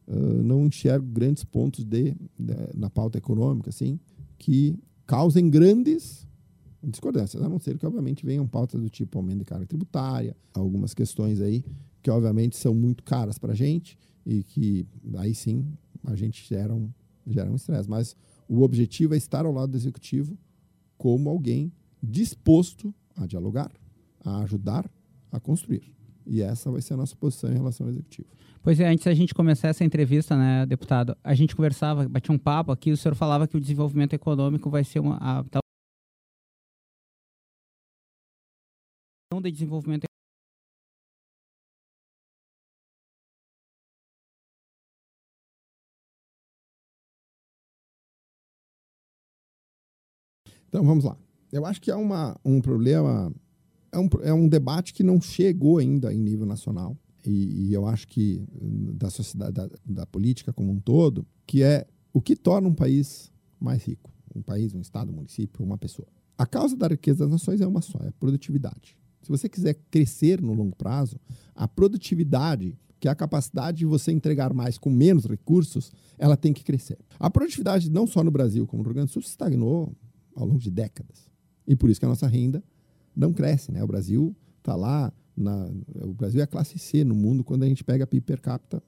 uh, 0.08 0.42
não 0.42 0.66
enxergo 0.66 1.06
grandes 1.06 1.44
pontos 1.44 1.84
de, 1.84 2.12
de, 2.38 2.54
na 2.74 2.90
pauta 2.90 3.18
econômica, 3.18 3.70
assim, 3.70 3.98
que 4.38 4.76
causem 5.06 5.48
grandes 5.48 6.26
discordâncias, 6.82 7.42
a 7.42 7.48
não 7.48 7.58
ser 7.58 7.78
que, 7.78 7.86
obviamente, 7.86 8.26
venham 8.26 8.46
pautas 8.46 8.80
do 8.80 8.90
tipo 8.90 9.18
aumento 9.18 9.38
de 9.38 9.44
carga 9.44 9.66
tributária, 9.66 10.36
algumas 10.52 10.92
questões 10.92 11.40
aí 11.40 11.64
que, 12.02 12.10
obviamente, 12.10 12.56
são 12.56 12.74
muito 12.74 13.02
caras 13.02 13.38
para 13.38 13.52
a 13.52 13.56
gente 13.56 13.96
e 14.26 14.42
que 14.42 14.86
aí 15.16 15.34
sim 15.34 15.66
a 16.04 16.14
gente 16.14 16.46
gera 16.46 16.74
um, 16.74 16.90
gera 17.26 17.50
um 17.50 17.56
estresse. 17.56 17.88
Mas 17.88 18.16
o 18.48 18.62
objetivo 18.62 19.14
é 19.14 19.16
estar 19.16 19.44
ao 19.44 19.52
lado 19.52 19.70
do 19.70 19.76
executivo 19.76 20.36
como 20.96 21.28
alguém 21.28 21.72
disposto 22.02 22.94
a 23.16 23.26
dialogar, 23.26 23.70
a 24.24 24.42
ajudar, 24.42 24.90
a 25.30 25.40
construir. 25.40 25.94
E 26.26 26.40
essa 26.40 26.70
vai 26.70 26.80
ser 26.80 26.94
a 26.94 26.96
nossa 26.96 27.14
posição 27.16 27.50
em 27.50 27.54
relação 27.54 27.86
ao 27.86 27.92
executivo. 27.92 28.28
Pois 28.62 28.80
é, 28.80 28.88
antes 28.88 29.04
da 29.04 29.12
gente 29.12 29.34
começar 29.34 29.68
essa 29.68 29.84
entrevista, 29.84 30.36
né, 30.36 30.64
deputado, 30.64 31.14
a 31.22 31.34
gente 31.34 31.54
conversava, 31.54 32.08
batia 32.08 32.34
um 32.34 32.38
papo 32.38 32.72
aqui, 32.72 32.90
o 32.90 32.96
senhor 32.96 33.14
falava 33.14 33.46
que 33.46 33.56
o 33.56 33.60
desenvolvimento 33.60 34.14
econômico 34.14 34.70
vai 34.70 34.82
ser 34.82 35.00
uma 35.00 35.18
a, 35.20 35.44
de 39.42 39.50
desenvolvimento 39.50 40.04
Então 50.74 50.84
vamos 50.84 51.04
lá. 51.04 51.16
Eu 51.52 51.64
acho 51.64 51.80
que 51.80 51.88
é 51.88 51.94
uma, 51.94 52.36
um 52.44 52.60
problema, 52.60 53.32
é 53.92 53.98
um, 54.00 54.08
é 54.24 54.34
um 54.34 54.48
debate 54.48 54.92
que 54.92 55.04
não 55.04 55.20
chegou 55.20 55.78
ainda 55.78 56.12
em 56.12 56.18
nível 56.18 56.44
nacional. 56.44 56.98
E, 57.24 57.68
e 57.68 57.72
eu 57.72 57.86
acho 57.86 58.08
que 58.08 58.44
da 58.96 59.08
sociedade, 59.08 59.52
da, 59.52 59.70
da 59.86 60.04
política 60.04 60.52
como 60.52 60.72
um 60.72 60.80
todo, 60.80 61.24
que 61.46 61.62
é 61.62 61.86
o 62.12 62.20
que 62.20 62.34
torna 62.34 62.66
um 62.66 62.74
país 62.74 63.30
mais 63.60 63.84
rico. 63.84 64.10
Um 64.34 64.42
país, 64.42 64.74
um 64.74 64.80
estado, 64.80 65.12
um 65.12 65.14
município, 65.14 65.64
uma 65.64 65.78
pessoa. 65.78 66.08
A 66.36 66.44
causa 66.44 66.76
da 66.76 66.88
riqueza 66.88 67.20
das 67.20 67.30
nações 67.30 67.60
é 67.60 67.66
uma 67.68 67.80
só, 67.80 68.00
é 68.02 68.08
a 68.08 68.12
produtividade. 68.18 68.98
Se 69.22 69.28
você 69.28 69.48
quiser 69.48 69.74
crescer 69.92 70.42
no 70.42 70.54
longo 70.54 70.74
prazo, 70.74 71.20
a 71.54 71.68
produtividade, 71.68 72.76
que 72.98 73.06
é 73.06 73.12
a 73.12 73.14
capacidade 73.14 73.78
de 73.78 73.86
você 73.86 74.10
entregar 74.10 74.52
mais 74.52 74.76
com 74.76 74.90
menos 74.90 75.24
recursos, 75.24 75.92
ela 76.18 76.36
tem 76.36 76.52
que 76.52 76.64
crescer. 76.64 76.98
A 77.16 77.30
produtividade, 77.30 77.88
não 77.88 78.08
só 78.08 78.24
no 78.24 78.30
Brasil, 78.32 78.66
como 78.66 78.82
no 78.82 78.88
Rio 78.88 78.94
Grande 78.94 79.10
do 79.10 79.12
Sul, 79.12 79.22
estagnou 79.22 79.94
ao 80.34 80.46
longo 80.46 80.58
de 80.58 80.70
décadas. 80.70 81.30
E 81.66 81.74
por 81.74 81.90
isso 81.90 82.00
que 82.00 82.06
a 82.06 82.08
nossa 82.08 82.26
renda 82.26 82.62
não 83.14 83.32
cresce. 83.32 83.72
Né? 83.72 83.82
O 83.82 83.86
Brasil 83.86 84.34
está 84.58 84.74
lá, 84.74 85.12
na, 85.36 85.70
o 86.02 86.12
Brasil 86.12 86.40
é 86.40 86.44
a 86.44 86.46
classe 86.46 86.78
C 86.78 87.04
no 87.04 87.14
mundo 87.14 87.44
quando 87.44 87.62
a 87.62 87.68
gente 87.68 87.84
pega 87.84 88.06
PIB 88.06 88.24
per 88.24 88.40
capita 88.40 88.82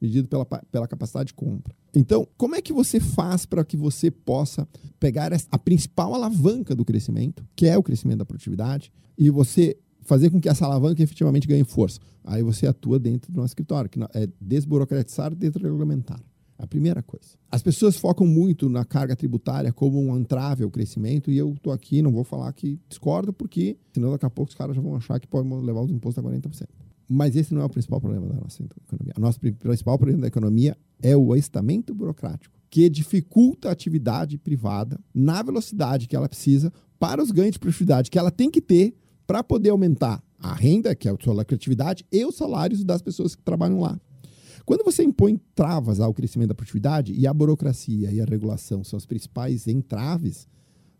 medido 0.00 0.26
pela, 0.28 0.46
pela 0.46 0.88
capacidade 0.88 1.28
de 1.28 1.34
compra. 1.34 1.74
Então, 1.94 2.26
como 2.36 2.54
é 2.54 2.62
que 2.62 2.72
você 2.72 2.98
faz 2.98 3.44
para 3.44 3.64
que 3.64 3.76
você 3.76 4.10
possa 4.10 4.66
pegar 4.98 5.30
a 5.50 5.58
principal 5.58 6.14
alavanca 6.14 6.74
do 6.74 6.84
crescimento, 6.84 7.44
que 7.54 7.66
é 7.66 7.76
o 7.76 7.82
crescimento 7.82 8.20
da 8.20 8.24
produtividade, 8.24 8.90
e 9.18 9.28
você 9.28 9.76
fazer 10.02 10.30
com 10.30 10.40
que 10.40 10.48
essa 10.48 10.64
alavanca 10.64 11.02
efetivamente 11.02 11.46
ganhe 11.46 11.64
força? 11.64 12.00
Aí 12.24 12.42
você 12.42 12.66
atua 12.66 12.98
dentro 12.98 13.30
do 13.30 13.36
nosso 13.36 13.50
escritório, 13.50 13.90
que 13.90 14.00
é 14.14 14.28
desburocratizar 14.40 15.32
e 15.32 15.36
desregulamentar. 15.36 16.20
A 16.60 16.66
primeira 16.66 17.02
coisa. 17.02 17.38
As 17.50 17.62
pessoas 17.62 17.96
focam 17.96 18.26
muito 18.26 18.68
na 18.68 18.84
carga 18.84 19.16
tributária 19.16 19.72
como 19.72 19.98
um 19.98 20.18
entrave 20.18 20.62
ao 20.62 20.70
crescimento, 20.70 21.30
e 21.30 21.38
eu 21.38 21.54
estou 21.54 21.72
aqui, 21.72 22.02
não 22.02 22.12
vou 22.12 22.22
falar 22.22 22.52
que 22.52 22.78
discordo, 22.86 23.32
porque 23.32 23.78
senão 23.94 24.10
daqui 24.10 24.26
a 24.26 24.30
pouco 24.30 24.50
os 24.50 24.54
caras 24.54 24.76
já 24.76 24.82
vão 24.82 24.94
achar 24.94 25.18
que 25.18 25.26
podem 25.26 25.50
levar 25.62 25.80
os 25.80 25.90
impostos 25.90 26.22
a 26.22 26.28
40%. 26.28 26.66
Mas 27.08 27.34
esse 27.34 27.54
não 27.54 27.62
é 27.62 27.64
o 27.64 27.68
principal 27.68 27.98
problema 27.98 28.26
da 28.28 28.34
nossa 28.34 28.62
economia. 28.62 29.14
O 29.16 29.20
nosso 29.20 29.40
principal 29.40 29.96
problema 29.96 30.20
da 30.20 30.28
economia 30.28 30.76
é 31.02 31.16
o 31.16 31.34
estamento 31.34 31.94
burocrático, 31.94 32.54
que 32.68 32.90
dificulta 32.90 33.70
a 33.70 33.72
atividade 33.72 34.36
privada 34.36 35.00
na 35.14 35.42
velocidade 35.42 36.06
que 36.06 36.14
ela 36.14 36.28
precisa 36.28 36.70
para 36.98 37.22
os 37.22 37.30
ganhos 37.30 37.54
de 37.54 37.58
produtividade 37.58 38.10
que 38.10 38.18
ela 38.18 38.30
tem 38.30 38.50
que 38.50 38.60
ter 38.60 38.94
para 39.26 39.42
poder 39.42 39.70
aumentar 39.70 40.22
a 40.38 40.52
renda, 40.52 40.94
que 40.94 41.08
é 41.08 41.10
a 41.10 41.16
sua 41.18 41.32
lucratividade, 41.32 42.04
e 42.12 42.24
os 42.24 42.36
salários 42.36 42.84
das 42.84 43.00
pessoas 43.00 43.34
que 43.34 43.42
trabalham 43.42 43.80
lá. 43.80 43.98
Quando 44.64 44.84
você 44.84 45.02
impõe 45.02 45.40
travas 45.54 46.00
ao 46.00 46.14
crescimento 46.14 46.48
da 46.48 46.54
produtividade, 46.54 47.12
e 47.12 47.26
a 47.26 47.34
burocracia 47.34 48.10
e 48.12 48.20
a 48.20 48.24
regulação 48.24 48.84
são 48.84 48.96
os 48.96 49.06
principais 49.06 49.66
entraves, 49.66 50.48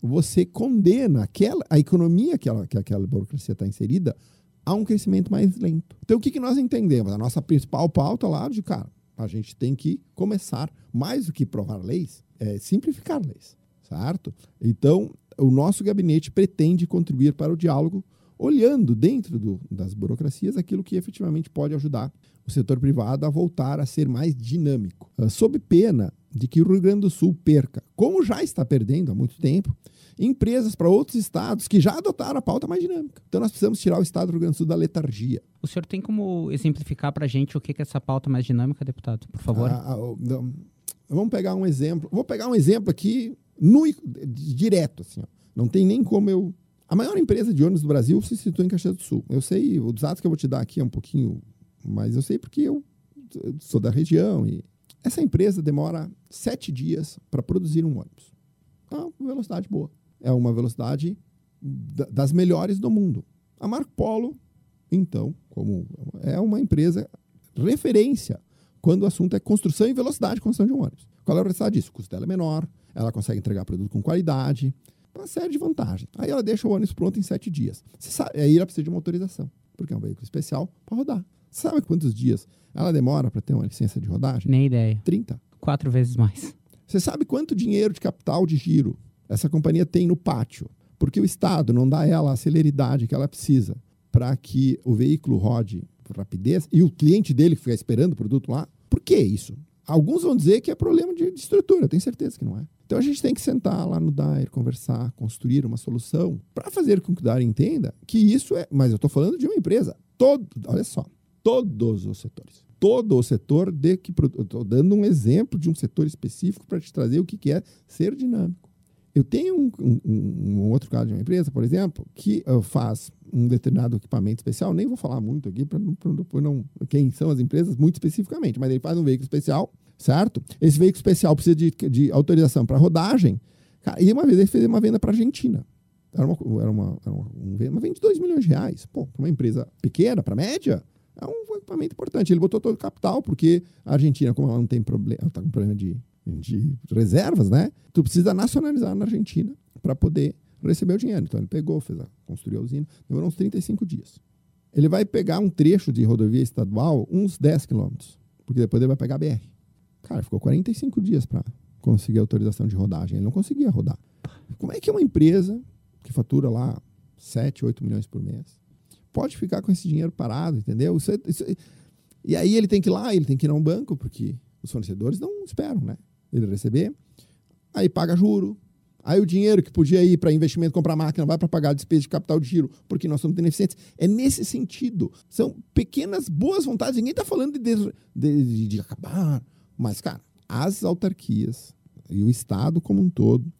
você 0.02 0.44
condena 0.44 1.24
aquela, 1.24 1.64
a 1.68 1.78
economia 1.78 2.38
que, 2.38 2.48
ela, 2.48 2.66
que 2.66 2.78
aquela 2.78 3.06
burocracia 3.06 3.52
está 3.52 3.66
inserida 3.66 4.16
a 4.64 4.74
um 4.74 4.84
crescimento 4.84 5.30
mais 5.30 5.56
lento. 5.56 5.96
Então, 6.02 6.16
o 6.16 6.20
que, 6.20 6.30
que 6.30 6.40
nós 6.40 6.56
entendemos? 6.56 7.12
A 7.12 7.18
nossa 7.18 7.42
principal 7.42 7.88
pauta 7.88 8.26
lá 8.26 8.48
de, 8.48 8.62
cara, 8.62 8.90
a 9.16 9.26
gente 9.26 9.54
tem 9.54 9.74
que 9.74 10.00
começar, 10.14 10.72
mais 10.92 11.26
do 11.26 11.32
que 11.32 11.44
provar 11.44 11.76
leis, 11.76 12.24
é 12.38 12.58
simplificar 12.58 13.20
leis, 13.24 13.56
certo? 13.82 14.32
Então, 14.60 15.12
o 15.36 15.50
nosso 15.50 15.84
gabinete 15.84 16.30
pretende 16.30 16.86
contribuir 16.86 17.32
para 17.34 17.52
o 17.52 17.56
diálogo, 17.56 18.04
olhando 18.40 18.94
dentro 18.94 19.38
do, 19.38 19.60
das 19.70 19.92
burocracias 19.92 20.56
aquilo 20.56 20.82
que 20.82 20.96
efetivamente 20.96 21.50
pode 21.50 21.74
ajudar 21.74 22.10
o 22.46 22.50
setor 22.50 22.80
privado 22.80 23.26
a 23.26 23.30
voltar 23.30 23.78
a 23.78 23.86
ser 23.86 24.08
mais 24.08 24.34
dinâmico, 24.34 25.10
uh, 25.18 25.28
sob 25.28 25.58
pena 25.58 26.12
de 26.34 26.48
que 26.48 26.62
o 26.62 26.66
Rio 26.66 26.80
Grande 26.80 27.02
do 27.02 27.10
Sul 27.10 27.36
perca, 27.44 27.82
como 27.94 28.24
já 28.24 28.42
está 28.42 28.64
perdendo 28.64 29.12
há 29.12 29.14
muito 29.14 29.36
tempo, 29.38 29.76
empresas 30.18 30.74
para 30.74 30.88
outros 30.88 31.16
estados 31.16 31.68
que 31.68 31.80
já 31.80 31.98
adotaram 31.98 32.38
a 32.38 32.42
pauta 32.42 32.66
mais 32.66 32.80
dinâmica. 32.80 33.22
Então 33.28 33.40
nós 33.40 33.50
precisamos 33.50 33.78
tirar 33.78 33.98
o 33.98 34.02
estado 34.02 34.28
do 34.28 34.32
Rio 34.32 34.40
Grande 34.40 34.54
do 34.54 34.58
Sul 34.58 34.66
da 34.66 34.74
letargia. 34.74 35.42
O 35.60 35.66
senhor 35.66 35.84
tem 35.84 36.00
como 36.00 36.50
exemplificar 36.50 37.12
para 37.12 37.26
a 37.26 37.28
gente 37.28 37.56
o 37.56 37.60
que 37.60 37.72
é 37.72 37.82
essa 37.82 38.00
pauta 38.00 38.30
mais 38.30 38.46
dinâmica, 38.46 38.84
deputado, 38.84 39.28
por 39.28 39.40
favor? 39.40 39.70
Ah, 39.70 39.84
ah, 39.86 40.42
vamos 41.08 41.30
pegar 41.30 41.54
um 41.54 41.66
exemplo. 41.66 42.08
Vou 42.10 42.24
pegar 42.24 42.48
um 42.48 42.54
exemplo 42.54 42.90
aqui 42.90 43.36
no, 43.60 43.82
direto, 44.26 45.02
assim. 45.02 45.20
Ó. 45.20 45.26
Não 45.54 45.68
tem 45.68 45.84
nem 45.84 46.02
como 46.02 46.30
eu. 46.30 46.54
A 46.90 46.96
maior 46.96 47.16
empresa 47.16 47.54
de 47.54 47.62
ônibus 47.62 47.80
do 47.80 47.88
Brasil 47.88 48.20
se 48.20 48.36
situa 48.36 48.64
em 48.64 48.68
Caxias 48.68 48.96
do 48.96 49.02
Sul. 49.02 49.24
Eu 49.30 49.40
sei, 49.40 49.80
os 49.80 49.94
dados 49.94 50.20
que 50.20 50.26
eu 50.26 50.30
vou 50.30 50.36
te 50.36 50.46
dar 50.46 50.60
aqui 50.60 50.80
é 50.80 50.84
um 50.84 50.88
pouquinho 50.88 51.40
mas 51.84 52.14
eu 52.14 52.22
sei 52.22 52.38
porque 52.38 52.62
eu 52.62 52.84
sou 53.60 53.80
da 53.80 53.90
região 53.90 54.46
e 54.46 54.64
essa 55.02 55.22
empresa 55.22 55.62
demora 55.62 56.10
sete 56.28 56.70
dias 56.70 57.18
para 57.30 57.42
produzir 57.42 57.84
um 57.84 57.98
ônibus. 57.98 58.32
É 58.90 58.96
uma 58.96 59.28
velocidade 59.28 59.68
boa. 59.68 59.90
É 60.20 60.30
uma 60.30 60.52
velocidade 60.52 61.16
das 61.62 62.32
melhores 62.32 62.78
do 62.78 62.90
mundo. 62.90 63.24
A 63.58 63.66
Marco 63.66 63.90
Polo, 63.96 64.36
então, 64.90 65.34
como 65.48 65.86
é 66.22 66.38
uma 66.38 66.60
empresa 66.60 67.08
referência 67.56 68.40
quando 68.80 69.02
o 69.02 69.06
assunto 69.06 69.36
é 69.36 69.40
construção 69.40 69.86
e 69.86 69.92
velocidade 69.92 70.36
de 70.36 70.40
construção 70.40 70.66
de 70.66 70.72
um 70.72 70.80
ônibus. 70.80 71.06
Qual 71.24 71.36
é 71.36 71.40
a 71.40 71.44
velocidade 71.44 71.74
disso? 71.74 71.90
O 71.90 71.92
custo 71.92 72.10
dela 72.10 72.24
é 72.24 72.26
menor, 72.26 72.66
ela 72.94 73.12
consegue 73.12 73.38
entregar 73.38 73.64
produto 73.64 73.90
com 73.90 74.02
qualidade. 74.02 74.74
Uma 75.14 75.26
série 75.26 75.50
de 75.50 75.58
vantagens. 75.58 76.08
Aí 76.16 76.30
ela 76.30 76.42
deixa 76.42 76.66
o 76.66 76.70
ônibus 76.70 76.92
pronto 76.92 77.18
em 77.18 77.22
sete 77.22 77.50
dias. 77.50 77.84
Você 77.98 78.10
sabe, 78.10 78.40
aí 78.40 78.56
ela 78.56 78.66
precisa 78.66 78.82
de 78.82 78.88
uma 78.88 78.98
autorização, 78.98 79.50
porque 79.76 79.92
é 79.92 79.96
um 79.96 80.00
veículo 80.00 80.24
especial 80.24 80.72
para 80.86 80.96
rodar. 80.96 81.24
Você 81.50 81.62
sabe 81.62 81.82
quantos 81.82 82.14
dias 82.14 82.46
ela 82.74 82.92
demora 82.92 83.30
para 83.30 83.40
ter 83.40 83.54
uma 83.54 83.66
licença 83.66 84.00
de 84.00 84.06
rodagem? 84.06 84.50
Nem 84.50 84.66
ideia. 84.66 85.00
30. 85.04 85.40
Quatro 85.60 85.90
vezes 85.90 86.16
mais. 86.16 86.54
Você 86.86 86.98
sabe 86.98 87.24
quanto 87.24 87.54
dinheiro 87.54 87.92
de 87.92 88.00
capital 88.00 88.46
de 88.46 88.56
giro 88.56 88.98
essa 89.28 89.48
companhia 89.48 89.86
tem 89.86 90.06
no 90.06 90.16
pátio? 90.16 90.68
Porque 90.98 91.20
o 91.20 91.24
Estado 91.24 91.72
não 91.72 91.88
dá 91.88 92.00
a 92.00 92.06
ela 92.06 92.32
a 92.32 92.36
celeridade 92.36 93.06
que 93.06 93.14
ela 93.14 93.28
precisa 93.28 93.76
para 94.10 94.36
que 94.36 94.78
o 94.84 94.94
veículo 94.94 95.36
rode 95.36 95.84
por 96.02 96.16
rapidez 96.16 96.68
e 96.72 96.82
o 96.82 96.90
cliente 96.90 97.32
dele 97.32 97.54
que 97.54 97.62
fica 97.62 97.74
esperando 97.74 98.12
o 98.12 98.16
produto 98.16 98.50
lá. 98.50 98.68
Por 98.88 99.00
que 99.00 99.16
isso? 99.16 99.56
Alguns 99.86 100.22
vão 100.22 100.36
dizer 100.36 100.60
que 100.60 100.70
é 100.70 100.74
problema 100.74 101.14
de, 101.14 101.30
de 101.30 101.40
estrutura, 101.40 101.84
eu 101.84 101.88
tenho 101.88 102.00
certeza 102.00 102.38
que 102.38 102.44
não 102.44 102.58
é. 102.58 102.66
Então 102.90 102.98
a 102.98 103.02
gente 103.02 103.22
tem 103.22 103.32
que 103.32 103.40
sentar 103.40 103.88
lá 103.88 104.00
no 104.00 104.10
DAIR, 104.10 104.50
conversar, 104.50 105.12
construir 105.12 105.64
uma 105.64 105.76
solução 105.76 106.40
para 106.52 106.72
fazer 106.72 107.00
com 107.00 107.14
que 107.14 107.20
o 107.20 107.24
DAIR 107.24 107.40
entenda 107.40 107.94
que 108.04 108.18
isso 108.18 108.56
é. 108.56 108.66
Mas 108.68 108.90
eu 108.90 108.96
estou 108.96 109.08
falando 109.08 109.38
de 109.38 109.46
uma 109.46 109.54
empresa. 109.54 109.96
Todo, 110.18 110.44
olha 110.66 110.82
só, 110.82 111.06
todos 111.40 112.04
os 112.04 112.18
setores. 112.18 112.64
Todo 112.80 113.16
o 113.16 113.22
setor 113.22 113.70
de 113.70 113.96
que. 113.96 114.10
Estou 114.10 114.64
dando 114.64 114.96
um 114.96 115.04
exemplo 115.04 115.56
de 115.56 115.70
um 115.70 115.74
setor 115.74 116.04
específico 116.04 116.66
para 116.66 116.80
te 116.80 116.92
trazer 116.92 117.20
o 117.20 117.24
que, 117.24 117.38
que 117.38 117.52
é 117.52 117.62
ser 117.86 118.16
dinâmico. 118.16 118.68
Eu 119.14 119.24
tenho 119.24 119.56
um, 119.56 119.70
um, 119.80 120.00
um, 120.06 120.70
outro 120.70 120.88
caso 120.88 121.06
de 121.06 121.12
uma 121.12 121.20
empresa, 121.20 121.50
por 121.50 121.64
exemplo, 121.64 122.06
que 122.14 122.44
uh, 122.46 122.62
faz 122.62 123.10
um 123.32 123.48
determinado 123.48 123.96
equipamento 123.96 124.40
especial. 124.40 124.72
Nem 124.72 124.86
vou 124.86 124.96
falar 124.96 125.20
muito 125.20 125.48
aqui 125.48 125.64
para 125.64 125.78
depois 125.78 126.42
não. 126.42 126.64
Quem 126.88 127.10
são 127.10 127.30
as 127.30 127.40
empresas 127.40 127.76
muito 127.76 127.96
especificamente, 127.96 128.60
mas 128.60 128.70
ele 128.70 128.80
faz 128.80 128.96
um 128.96 129.02
veículo 129.02 129.24
especial, 129.24 129.72
certo? 129.98 130.42
Esse 130.60 130.78
veículo 130.78 130.98
especial 130.98 131.34
precisa 131.34 131.56
de, 131.56 131.70
de 131.70 132.12
autorização 132.12 132.64
para 132.64 132.78
rodagem. 132.78 133.40
E 133.98 134.12
uma 134.12 134.24
vez 134.24 134.38
ele 134.38 134.46
fez 134.46 134.64
uma 134.64 134.80
venda 134.80 135.00
para 135.00 135.10
a 135.10 135.12
Argentina. 135.12 135.66
Era 136.12 136.26
uma, 136.26 136.36
era 136.60 136.70
uma, 136.70 136.98
era 137.04 137.14
uma, 137.14 137.30
uma 137.34 137.80
venda 137.80 137.94
de 137.94 138.00
2 138.00 138.18
milhões 138.18 138.42
de 138.42 138.48
reais. 138.48 138.86
Pô, 138.86 139.06
para 139.06 139.22
uma 139.22 139.28
empresa 139.28 139.66
pequena, 139.80 140.22
para 140.22 140.36
média, 140.36 140.82
é 141.20 141.26
um 141.26 141.56
equipamento 141.56 141.92
importante. 141.94 142.32
Ele 142.32 142.40
botou 142.40 142.60
todo 142.60 142.74
o 142.74 142.78
capital, 142.78 143.22
porque 143.22 143.62
a 143.84 143.92
Argentina, 143.92 144.34
como 144.34 144.48
ela 144.48 144.58
não 144.58 144.66
tem 144.66 144.82
problema, 144.82 145.18
ela 145.20 145.28
está 145.28 145.40
com 145.40 145.48
problema 145.48 145.74
de 145.74 145.96
de 146.38 146.76
reservas, 146.90 147.50
né? 147.50 147.70
Tu 147.92 148.02
precisa 148.02 148.32
nacionalizar 148.34 148.94
na 148.94 149.04
Argentina 149.04 149.52
para 149.82 149.94
poder 149.94 150.34
receber 150.62 150.94
o 150.94 150.98
dinheiro. 150.98 151.24
Então 151.24 151.40
ele 151.40 151.46
pegou, 151.46 151.80
fez 151.80 151.98
a, 152.00 152.06
construiu 152.26 152.60
a 152.60 152.62
usina, 152.62 152.86
demorou 153.08 153.28
uns 153.28 153.36
35 153.36 153.84
dias. 153.86 154.18
Ele 154.72 154.88
vai 154.88 155.04
pegar 155.04 155.38
um 155.38 155.48
trecho 155.48 155.92
de 155.92 156.04
rodovia 156.04 156.42
estadual, 156.42 157.08
uns 157.10 157.38
10 157.38 157.66
quilômetros, 157.66 158.18
porque 158.46 158.60
depois 158.60 158.80
ele 158.80 158.88
vai 158.88 158.96
pegar 158.96 159.16
a 159.16 159.18
BR. 159.18 159.40
Cara, 160.02 160.22
ficou 160.22 160.38
45 160.38 161.00
dias 161.00 161.26
para 161.26 161.44
conseguir 161.80 162.18
autorização 162.18 162.66
de 162.66 162.76
rodagem. 162.76 163.16
Ele 163.16 163.24
não 163.24 163.32
conseguia 163.32 163.70
rodar. 163.70 163.98
Como 164.58 164.72
é 164.72 164.80
que 164.80 164.90
uma 164.90 165.02
empresa 165.02 165.60
que 166.02 166.12
fatura 166.12 166.48
lá 166.48 166.80
7, 167.16 167.64
8 167.64 167.84
milhões 167.84 168.06
por 168.06 168.22
mês 168.22 168.60
pode 169.12 169.36
ficar 169.36 169.60
com 169.60 169.72
esse 169.72 169.88
dinheiro 169.88 170.12
parado, 170.12 170.58
entendeu? 170.58 170.96
Isso 170.96 171.10
é, 171.10 171.18
isso 171.26 171.44
é... 171.44 171.54
E 172.24 172.36
aí 172.36 172.54
ele 172.56 172.68
tem 172.68 172.80
que 172.80 172.88
ir 172.88 172.92
lá, 172.92 173.14
ele 173.14 173.24
tem 173.24 173.36
que 173.36 173.46
ir 173.46 173.50
a 173.50 173.54
um 173.54 173.62
banco, 173.62 173.96
porque 173.96 174.36
os 174.62 174.70
fornecedores 174.70 175.18
não 175.18 175.42
esperam, 175.44 175.80
né? 175.80 175.96
Ele 176.32 176.46
receber, 176.46 176.92
aí 177.74 177.88
paga 177.88 178.16
juro, 178.16 178.56
Aí 179.02 179.20
o 179.20 179.26
dinheiro 179.26 179.62
que 179.62 179.70
podia 179.70 180.04
ir 180.04 180.18
para 180.18 180.32
investimento, 180.32 180.72
comprar 180.72 180.94
máquina, 180.94 181.24
vai 181.24 181.38
para 181.38 181.48
pagar 181.48 181.72
despesa 181.72 182.02
de 182.02 182.08
capital 182.08 182.38
de 182.38 182.48
giro, 182.48 182.70
porque 182.88 183.08
nós 183.08 183.20
somos 183.20 183.36
ineficientes. 183.38 183.76
É 183.96 184.06
nesse 184.06 184.44
sentido. 184.44 185.10
São 185.28 185.56
pequenas 185.72 186.28
boas 186.28 186.64
vontades. 186.64 186.96
Ninguém 186.96 187.12
está 187.12 187.24
falando 187.24 187.58
de, 187.58 187.74
de, 187.74 187.92
de, 188.14 188.68
de, 188.68 188.80
acabar. 188.80 189.42
Mas, 189.76 190.00
cara, 190.00 190.20
as 190.48 190.84
autarquias 190.84 191.74
e 192.10 192.22
o 192.22 192.28
Estado 192.28 192.80
como 192.80 193.00
um 193.00 193.08
todo 193.08 193.50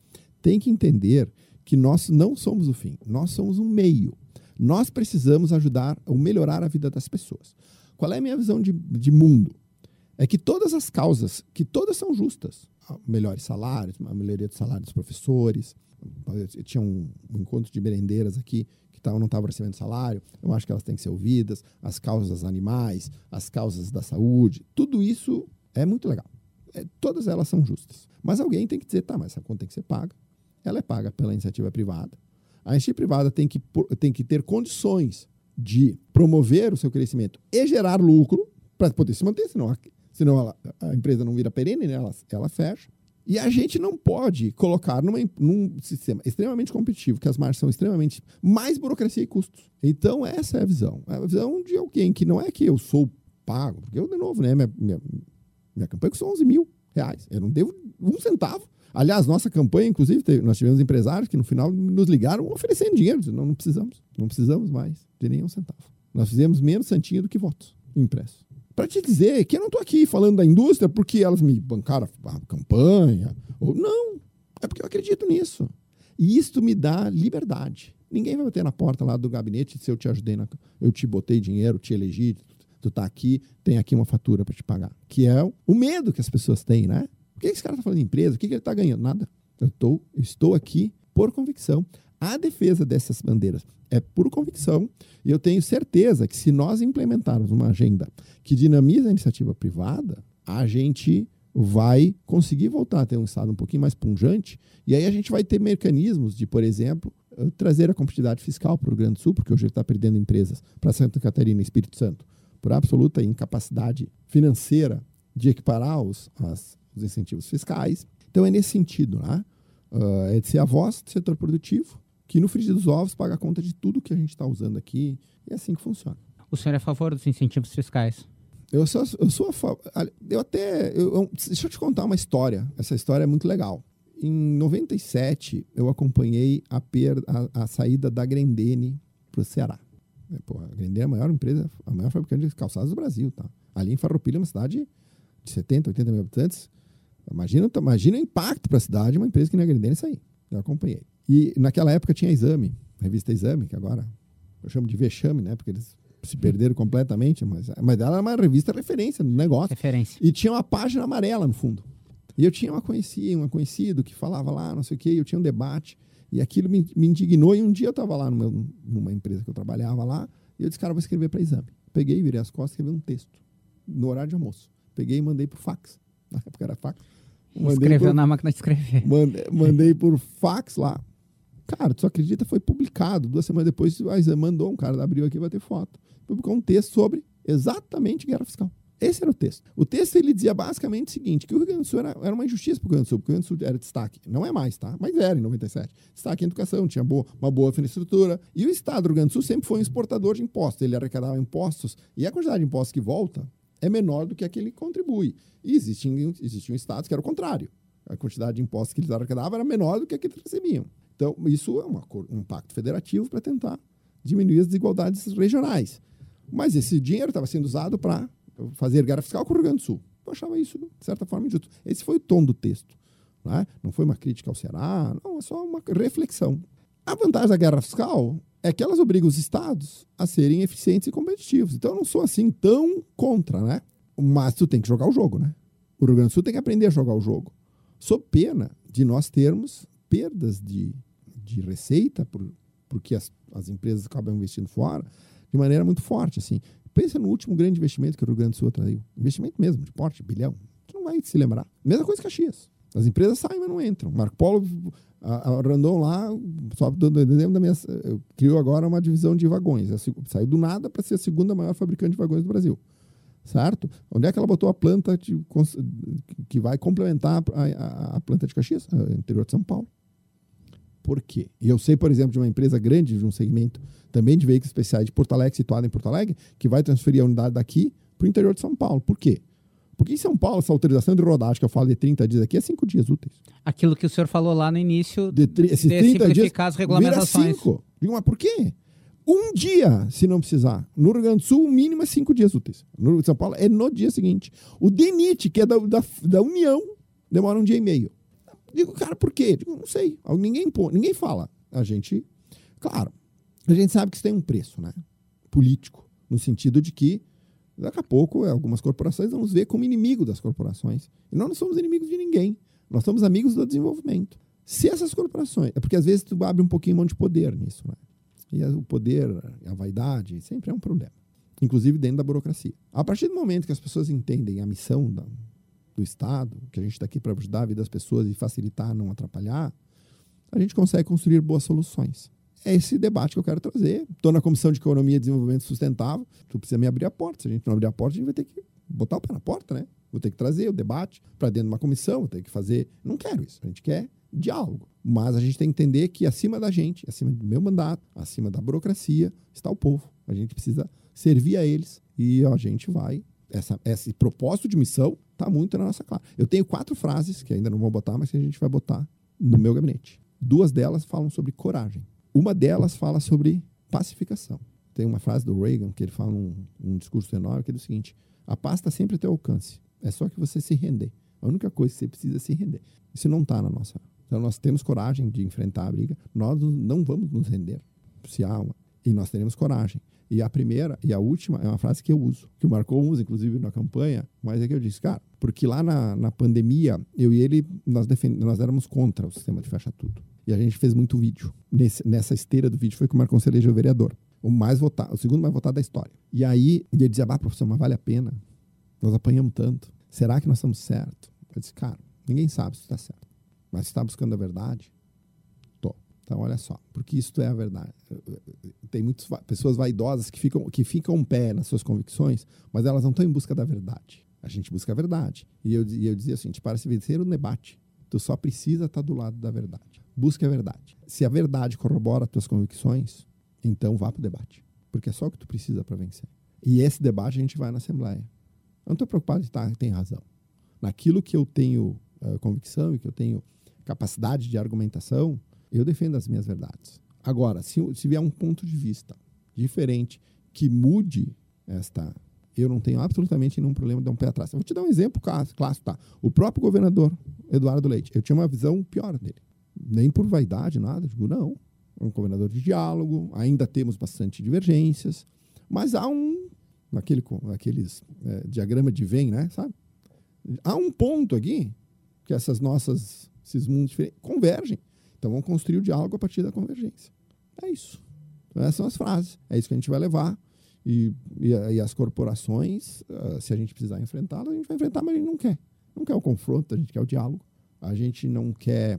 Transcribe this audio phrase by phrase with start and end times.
[0.42, 1.28] têm que entender
[1.64, 2.98] que nós não somos o fim.
[3.06, 4.12] Nós somos um meio.
[4.58, 7.54] Nós precisamos ajudar ou melhorar a vida das pessoas.
[7.96, 9.54] Qual é a minha visão de, de mundo?
[10.20, 12.68] É que todas as causas, que todas são justas,
[13.06, 15.74] melhores salários, a melhoria do salário dos professores,
[16.54, 20.52] eu tinha um, um encontro de merendeiras aqui que tavam, não estavam recebendo salário, eu
[20.52, 25.02] acho que elas têm que ser ouvidas, as causas animais, as causas da saúde, tudo
[25.02, 26.26] isso é muito legal.
[26.74, 28.06] É, todas elas são justas.
[28.22, 30.14] Mas alguém tem que dizer, tá, mas essa conta tem que ser paga.
[30.62, 32.18] Ela é paga pela iniciativa privada.
[32.62, 33.58] A iniciativa privada tem que,
[33.98, 39.24] tem que ter condições de promover o seu crescimento e gerar lucro para poder se
[39.24, 39.74] manter, senão
[40.20, 41.94] senão ela, a empresa não vira perene, né?
[41.94, 42.90] ela, ela fecha.
[43.26, 47.70] E a gente não pode colocar numa, num sistema extremamente competitivo, que as margens são
[47.70, 49.70] extremamente mais burocracia e custos.
[49.82, 51.02] Então, essa é a visão.
[51.06, 53.10] É a visão de alguém que não é que eu sou
[53.46, 55.00] pago, porque eu, de novo, né, minha, minha,
[55.74, 57.26] minha campanha custou 11 mil reais.
[57.30, 58.68] Eu não devo um centavo.
[58.92, 63.20] Aliás, nossa campanha, inclusive, nós tivemos empresários que no final nos ligaram oferecendo dinheiro.
[63.32, 65.88] Não, não precisamos, não precisamos mais de nenhum centavo.
[66.12, 68.49] Nós fizemos menos santinho do que votos impressos
[68.80, 72.08] para te dizer que eu não estou aqui falando da indústria porque elas me bancaram
[72.24, 73.36] a campanha.
[73.60, 74.18] Ou, não,
[74.60, 75.68] é porque eu acredito nisso.
[76.18, 77.94] E isto me dá liberdade.
[78.10, 80.48] Ninguém vai bater na porta lá do gabinete se eu te ajudei, na,
[80.80, 82.36] eu te botei dinheiro, te elegi,
[82.80, 84.90] tu está aqui, tem aqui uma fatura para te pagar.
[85.08, 87.06] Que é o medo que as pessoas têm, né?
[87.34, 88.36] Por que esse cara está falando de empresa?
[88.36, 89.02] O que, que ele está ganhando?
[89.02, 89.28] Nada.
[89.60, 91.84] Eu, tô, eu estou aqui por convicção.
[92.18, 94.88] A defesa dessas bandeiras é por convicção,
[95.24, 98.08] e eu tenho certeza que se nós implementarmos uma agenda
[98.42, 103.54] que dinamiza a iniciativa privada, a gente vai conseguir voltar a ter um Estado um
[103.54, 107.90] pouquinho mais punjante, e aí a gente vai ter mecanismos de, por exemplo, eh, trazer
[107.90, 110.62] a competitividade fiscal para o Rio Grande do Sul, porque hoje ele está perdendo empresas
[110.80, 112.24] para Santa Catarina e Espírito Santo,
[112.62, 115.02] por absoluta incapacidade financeira
[115.34, 118.06] de equiparar os, as, os incentivos fiscais.
[118.30, 119.44] Então é nesse sentido, né?
[119.90, 122.00] Uh, é de ser a voz do setor produtivo,
[122.30, 125.18] que no frigir dos ovos paga conta de tudo que a gente está usando aqui.
[125.48, 126.16] E é assim que funciona.
[126.48, 128.24] O senhor é a favor dos incentivos fiscais?
[128.70, 129.80] Eu sou, eu sou a favor.
[130.28, 130.96] Eu até.
[130.96, 132.72] Eu, eu, deixa eu te contar uma história.
[132.78, 133.84] Essa história é muito legal.
[134.22, 139.00] Em 97, eu acompanhei a, per, a, a saída da Grendene
[139.32, 139.80] para o Ceará.
[140.32, 143.32] É, pô, a Grendene é a maior empresa, a maior fabricante de calçados do Brasil.
[143.32, 143.50] Tá?
[143.74, 144.88] Ali em Farroupilha, uma cidade
[145.42, 146.70] de 70, 80 mil habitantes.
[147.28, 150.22] Imagina, imagina o impacto para a cidade uma empresa que nem a Grendene sair.
[150.48, 151.02] Eu acompanhei.
[151.32, 154.04] E naquela época tinha Exame, revista Exame, que agora
[154.64, 155.54] eu chamo de Vexame, né?
[155.54, 159.70] Porque eles se perderam completamente, mas, mas ela era uma revista referência no negócio.
[159.70, 160.18] Referência.
[160.20, 161.84] E tinha uma página amarela no fundo.
[162.36, 165.24] E eu tinha uma conhecida, uma conhecido que falava lá, não sei o quê, eu
[165.24, 165.96] tinha um debate.
[166.32, 167.54] E aquilo me, me indignou.
[167.54, 170.68] E um dia eu estava lá numa, numa, empresa que eu trabalhava lá, e eu
[170.68, 171.68] disse, cara, vou escrever para exame.
[171.92, 173.38] Peguei, virei as costas, escrevi um texto,
[173.86, 174.68] no horário de almoço.
[174.96, 175.96] Peguei e mandei por fax.
[176.28, 176.98] Na época era fax.
[177.54, 179.06] Mandei Escreveu por, na máquina de escrever.
[179.06, 181.00] Mandei, mandei por fax lá
[181.78, 183.28] Cara, tu só acredita, foi publicado.
[183.28, 186.00] Duas semanas depois, a Exam mandou um cara da Abril aqui bater foto.
[186.26, 188.70] Publicou um texto sobre exatamente guerra fiscal.
[189.00, 189.62] Esse era o texto.
[189.76, 192.34] O texto ele dizia basicamente o seguinte: que o Rio Grande do Sul era, era
[192.34, 193.78] uma injustiça para o Rio Grande do Sul, porque o Rio Grande do Sul era
[193.78, 194.20] destaque.
[194.26, 194.96] Não é mais, tá?
[194.98, 195.94] Mas era em 97.
[196.12, 198.40] Destaque em educação, tinha boa, uma boa infraestrutura.
[198.54, 200.82] E o Estado do Rio Grande do Sul sempre foi um exportador de impostos.
[200.82, 203.48] Ele arrecadava impostos e a quantidade de impostos que volta
[203.80, 205.36] é menor do que a que ele contribui.
[205.62, 207.70] E existiam, existiam estados que era o contrário.
[208.06, 210.84] A quantidade de impostos que eles arrecadavam era menor do que a que eles recebiam.
[211.20, 211.84] Então, isso é
[212.34, 213.78] um pacto federativo para tentar
[214.24, 216.00] diminuir as desigualdades regionais.
[216.50, 218.26] Mas esse dinheiro estava sendo usado para
[218.72, 220.00] fazer guerra fiscal com o Rio Grande do Sul.
[220.24, 221.68] Eu achava isso, de certa forma, injusto.
[221.84, 222.98] Esse foi o tom do texto.
[223.44, 223.66] Não, é?
[223.82, 226.58] não foi uma crítica ao Ceará, não, é só uma reflexão.
[227.04, 231.10] A vantagem da guerra fiscal é que elas obrigam os estados a serem eficientes e
[231.10, 231.74] competitivos.
[231.74, 233.82] Então eu não sou assim tão contra, né?
[234.18, 235.54] Mas tu tem que jogar o jogo, né?
[235.98, 237.52] O Rio Grande do Sul tem que aprender a jogar o jogo.
[237.98, 240.94] Sob pena de nós termos perdas de,
[241.54, 242.50] de receita, por,
[242.88, 245.04] porque as, as empresas acabam investindo fora,
[245.50, 246.38] de maneira muito forte.
[246.38, 246.60] Assim.
[246.92, 249.02] Pensa no último grande investimento que o Rio Grande do Sul atraiu.
[249.16, 250.54] Investimento mesmo, de porte, bilhão.
[250.86, 251.66] Tu não vai se lembrar.
[251.84, 252.68] Mesma coisa que Caxias.
[252.94, 254.10] As empresas saem, mas não entram.
[254.10, 254.66] Marco Polo,
[255.20, 256.28] a, a Randon lá,
[256.76, 257.72] só exemplo da minha.
[258.36, 259.88] Criou agora uma divisão de vagões.
[260.26, 262.78] Saiu do nada para ser a segunda maior fabricante de vagões do Brasil.
[263.44, 263.88] Certo?
[264.10, 265.40] Onde é que ela botou a planta de,
[266.48, 268.88] que vai complementar a, a, a planta de Caxias?
[268.88, 269.86] No interior de São Paulo.
[271.10, 271.48] Por quê?
[271.60, 273.80] E eu sei, por exemplo, de uma empresa grande, de um segmento
[274.12, 277.24] também de veículos especiais de Porto Alegre, situada em Porto Alegre, que vai transferir a
[277.24, 279.00] unidade daqui para o interior de São Paulo.
[279.00, 279.42] Por quê?
[279.96, 282.56] Porque em São Paulo, essa autorização de rodagem que eu falo de 30 dias aqui
[282.56, 283.34] é 5 dias úteis.
[283.64, 287.56] Aquilo que o senhor falou lá no início de, de simplificar dias, as regulamentações.
[287.56, 287.82] Cinco.
[288.00, 288.72] Digo, mas por quê?
[289.26, 290.88] Um dia, se não precisar.
[290.96, 292.84] No Rio Grande do Sul, o mínimo é cinco dias úteis.
[292.96, 294.52] No São Paulo é no dia seguinte.
[294.78, 296.80] O DENIT, que é da, da, da União,
[297.28, 298.12] demora um dia e meio.
[298.74, 299.56] Digo, cara, por quê?
[299.56, 300.18] Digo, não sei.
[300.38, 301.48] Ninguém, ninguém fala.
[301.70, 302.24] A gente,
[302.78, 303.12] claro,
[303.66, 304.92] a gente sabe que isso tem um preço, né?
[305.50, 306.08] Político.
[306.28, 307.22] No sentido de que,
[307.76, 311.10] daqui a pouco, algumas corporações vão nos ver como inimigo das corporações.
[311.30, 312.56] E nós não somos inimigos de ninguém.
[312.88, 314.38] Nós somos amigos do desenvolvimento.
[314.64, 315.72] Se essas corporações.
[315.74, 317.94] É porque às vezes tu abre um pouquinho mão de poder nisso, né?
[318.52, 319.28] E o poder,
[319.64, 321.12] a vaidade, sempre é um problema.
[321.62, 322.74] Inclusive dentro da burocracia.
[322.92, 325.24] A partir do momento que as pessoas entendem a missão da,
[326.00, 328.94] do Estado, que a gente está aqui para ajudar a vida das pessoas e facilitar,
[328.94, 329.72] não atrapalhar,
[330.50, 332.30] a gente consegue construir boas soluções.
[332.64, 334.06] É esse debate que eu quero trazer.
[334.10, 336.26] Estou na Comissão de Economia e Desenvolvimento Sustentável.
[336.48, 337.42] Tu precisa me abrir a porta.
[337.42, 339.32] Se a gente não abrir a porta, a gente vai ter que botar o pé
[339.32, 339.86] na porta, né?
[340.12, 342.88] Vou ter que trazer o debate para dentro de uma comissão, vou ter que fazer.
[343.02, 343.60] Não quero isso.
[343.62, 344.88] A gente quer diálogo.
[345.02, 348.50] Mas a gente tem que entender que acima da gente, acima do meu mandato, acima
[348.50, 350.12] da burocracia, está o povo.
[350.26, 353.24] A gente precisa servir a eles e a gente vai.
[353.48, 356.22] Essa, esse propósito de missão está muito na nossa clara.
[356.36, 359.08] Eu tenho quatro frases que ainda não vou botar, mas que a gente vai botar
[359.38, 360.20] no meu gabinete.
[360.40, 362.06] Duas delas falam sobre coragem.
[362.32, 364.60] Uma delas fala sobre pacificação.
[364.94, 367.78] Tem uma frase do Reagan que ele fala um, um discurso enorme que é o
[367.78, 368.14] seguinte:
[368.46, 369.80] a paz está sempre a teu alcance.
[370.02, 371.12] É só que você se render.
[371.40, 372.82] A única coisa que você precisa é se render.
[373.14, 374.00] Isso não está na nossa.
[374.26, 376.16] Então nós temos coragem de enfrentar a briga.
[376.34, 377.80] Nós não vamos nos render.
[378.28, 378.74] Se há uma.
[379.04, 380.00] E nós teremos coragem.
[380.30, 383.02] E a primeira e a última é uma frase que eu uso, que o Marcou
[383.02, 387.00] usa, inclusive, na campanha, mas é que eu disse, cara, porque lá na, na pandemia,
[387.16, 388.38] eu e ele, nós, defend...
[388.38, 390.22] nós éramos contra o sistema de fecha tudo.
[390.46, 391.52] E a gente fez muito vídeo.
[391.70, 394.16] Nesse, nessa esteira do vídeo foi que o Marcon se elegeu vereador.
[394.40, 396.12] O mais votado, o segundo mais votado da história.
[396.32, 398.32] E aí, ele dizia, ah, professor, mas vale a pena.
[399.02, 399.90] Nós apanhamos tanto.
[400.08, 401.30] Será que nós estamos certos?
[401.54, 403.26] Eu disse, cara, ninguém sabe se está certo.
[403.72, 404.92] Mas se está buscando a verdade,
[406.30, 407.92] então, olha só, porque isso é a verdade.
[408.88, 413.02] Tem muitas pessoas vaidosas que ficam, que ficam um pé nas suas convicções, mas elas
[413.02, 414.24] não estão em busca da verdade.
[414.40, 415.44] A gente busca a verdade.
[415.64, 419.02] E eu, e eu dizia assim: para se vencer o debate, tu só precisa estar
[419.02, 420.00] tá do lado da verdade.
[420.16, 420.96] Busque a verdade.
[421.04, 423.26] Se a verdade corrobora as tuas convicções,
[423.64, 424.64] então vá para o debate.
[424.92, 426.28] Porque é só o que tu precisa para vencer.
[426.64, 428.20] E esse debate a gente vai na Assembleia.
[428.86, 430.22] Eu não estou preocupado de estar, tá, tem razão.
[430.80, 433.42] Naquilo que eu tenho uh, convicção e que eu tenho
[433.84, 435.40] capacidade de argumentação,
[435.70, 437.00] eu defendo as minhas verdades.
[437.22, 439.16] Agora, se, se vier um ponto de vista
[439.54, 440.20] diferente
[440.52, 442.14] que mude esta.
[442.56, 444.52] Eu não tenho absolutamente nenhum problema de dar um pé atrás.
[444.52, 445.98] Eu vou te dar um exemplo clássico, tá?
[446.20, 447.16] O próprio governador
[447.50, 448.10] Eduardo Leite.
[448.14, 449.36] Eu tinha uma visão pior dele.
[449.80, 451.06] Nem por vaidade, nada.
[451.06, 451.56] Digo, não.
[451.98, 455.26] É um governador de diálogo, ainda temos bastante divergências,
[455.68, 456.48] mas há um.
[456.90, 459.48] Naquele, naqueles é, diagrama de Venn, né?
[459.50, 459.72] Sabe?
[460.64, 461.70] Há um ponto aqui
[462.24, 464.78] que essas nossas, esses mundos convergem.
[465.20, 467.12] Então vamos construir o diálogo a partir da convergência.
[467.62, 468.02] É isso.
[468.50, 469.38] Então, essas são as frases.
[469.50, 470.36] É isso que a gente vai levar.
[470.84, 475.02] E, e, e as corporações, uh, se a gente precisar enfrentá-las, a gente vai enfrentar,
[475.02, 475.58] mas a gente não quer.
[475.94, 477.44] Não quer o confronto, a gente quer o diálogo.
[477.82, 478.98] A gente não quer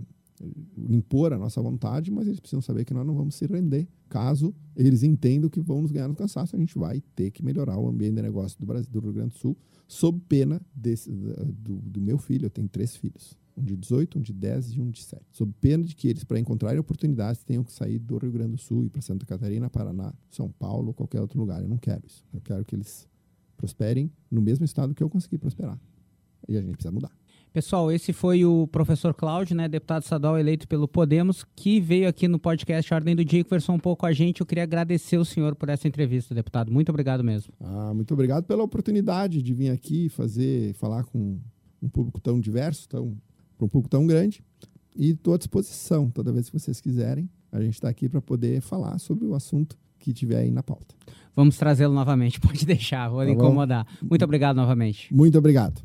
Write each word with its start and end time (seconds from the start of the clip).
impor 0.90 1.34
a 1.34 1.38
nossa 1.38 1.62
vontade, 1.62 2.12
mas 2.12 2.28
eles 2.28 2.40
precisam 2.40 2.62
saber 2.62 2.86
que 2.86 2.94
nós 2.94 3.06
não 3.06 3.16
vamos 3.16 3.36
se 3.36 3.48
render. 3.48 3.88
Caso 4.08 4.54
eles 4.76 5.02
entendam 5.02 5.50
que 5.50 5.60
vão 5.60 5.82
nos 5.82 5.92
ganhar 5.92 6.08
no 6.08 6.16
cansaço, 6.16 6.56
a 6.56 6.60
gente 6.60 6.78
vai 6.78 7.02
ter 7.16 7.32
que 7.32 7.44
melhorar 7.44 7.78
o 7.78 7.88
ambiente 7.88 8.16
de 8.16 8.22
negócio 8.22 8.60
do 8.60 8.66
Brasil, 8.66 8.92
do 8.92 9.00
Rio 9.00 9.14
Grande 9.14 9.34
do 9.34 9.40
Sul, 9.40 9.58
sob 9.88 10.20
pena 10.30 10.62
desse, 10.74 11.12
do, 11.12 11.76
do 11.82 12.02
meu 12.02 12.18
filho. 12.18 12.46
Eu 12.46 12.50
tenho 12.50 12.68
três 12.68 12.96
filhos 12.96 13.38
um 13.62 13.66
de 13.66 13.78
18, 13.78 14.20
um 14.20 14.22
de 14.22 14.34
10 14.34 14.74
e 14.74 14.82
um 14.82 14.90
de 14.90 15.02
7. 15.04 15.22
Sob 15.32 15.54
pena 15.62 15.84
de 15.84 15.96
que 15.96 16.08
eles, 16.08 16.24
para 16.24 16.40
encontrarem 16.40 16.80
oportunidades, 16.80 17.44
tenham 17.44 17.64
que 17.64 17.72
sair 17.72 18.00
do 18.00 18.18
Rio 18.18 18.32
Grande 18.32 18.52
do 18.54 18.58
Sul, 18.58 18.86
ir 18.86 18.90
para 18.90 19.02
Santa 19.02 19.26
Catarina, 19.26 19.70
Paraná, 19.70 20.14
São 20.30 20.50
Paulo 20.50 20.90
ou 20.90 20.94
qualquer 20.94 21.22
outro 21.22 21.40
lugar. 21.40 21.62
Eu 21.62 21.70
não 21.70 21.78
quero 21.78 22.02
isso. 22.06 22.26
Eu 22.34 22.42
quero 22.42 22.66
que 22.66 22.76
eles 22.76 23.08
prosperem 23.56 24.12
no 24.30 24.42
mesmo 24.42 24.66
estado 24.66 24.94
que 24.94 25.04
eu 25.04 25.10
consegui 25.10 25.38
prosperar. 25.38 25.80
E 26.48 26.58
a 26.58 26.62
gente 26.62 26.74
precisa 26.74 26.92
mudar. 26.92 27.12
Pessoal, 27.54 27.92
esse 27.92 28.14
foi 28.14 28.46
o 28.46 28.66
professor 28.68 29.14
Cláudio, 29.14 29.58
né, 29.58 29.68
deputado 29.68 30.04
estadual 30.04 30.40
eleito 30.40 30.66
pelo 30.70 30.88
Podemos, 30.88 31.46
que 31.54 31.82
veio 31.82 32.08
aqui 32.08 32.26
no 32.26 32.40
podcast 32.40 32.94
Ordem 32.94 33.14
do 33.14 33.26
Dia 33.26 33.42
e 33.42 33.44
conversou 33.44 33.76
um 33.76 33.80
pouco 33.80 34.00
com 34.00 34.06
a 34.06 34.14
gente. 34.14 34.40
Eu 34.40 34.46
queria 34.46 34.64
agradecer 34.64 35.18
o 35.18 35.26
senhor 35.26 35.54
por 35.54 35.68
essa 35.68 35.86
entrevista, 35.86 36.34
deputado. 36.34 36.72
Muito 36.72 36.88
obrigado 36.88 37.26
mesmo. 37.26 37.54
Ah, 37.60 37.94
muito 37.94 38.14
obrigado 38.14 38.46
pela 38.46 38.64
oportunidade 38.64 39.42
de 39.42 39.54
vir 39.54 39.70
aqui 39.70 40.08
fazer, 40.08 40.74
falar 40.76 41.04
com 41.04 41.42
um 41.82 41.90
público 41.90 42.22
tão 42.22 42.40
diverso, 42.40 42.88
tão 42.88 43.18
para 43.62 43.66
um 43.66 43.70
público 43.70 43.90
tão 43.90 44.08
grande. 44.08 44.44
E 44.96 45.12
estou 45.12 45.34
à 45.34 45.38
disposição, 45.38 46.10
toda 46.10 46.32
vez 46.32 46.50
que 46.50 46.60
vocês 46.60 46.82
quiserem. 46.82 47.30
A 47.52 47.62
gente 47.62 47.76
está 47.76 47.90
aqui 47.90 48.10
para 48.10 48.22
poder 48.22 48.62
falar 48.62 48.98
sobre 49.00 49.26
o 49.26 49.36
assunto 49.36 49.78
que 50.00 50.14
tiver 50.14 50.38
aí 50.38 50.52
na 50.52 50.64
pauta. 50.64 50.96
Vamos 51.36 51.58
trazê-lo 51.58 51.94
novamente, 51.94 52.40
pode 52.42 52.66
deixar, 52.66 53.10
vou 53.10 53.24
tá 53.24 53.30
incomodar. 53.30 53.86
Muito 54.02 54.24
obrigado 54.26 54.56
novamente. 54.56 55.14
Muito 55.14 55.38
obrigado. 55.38 55.82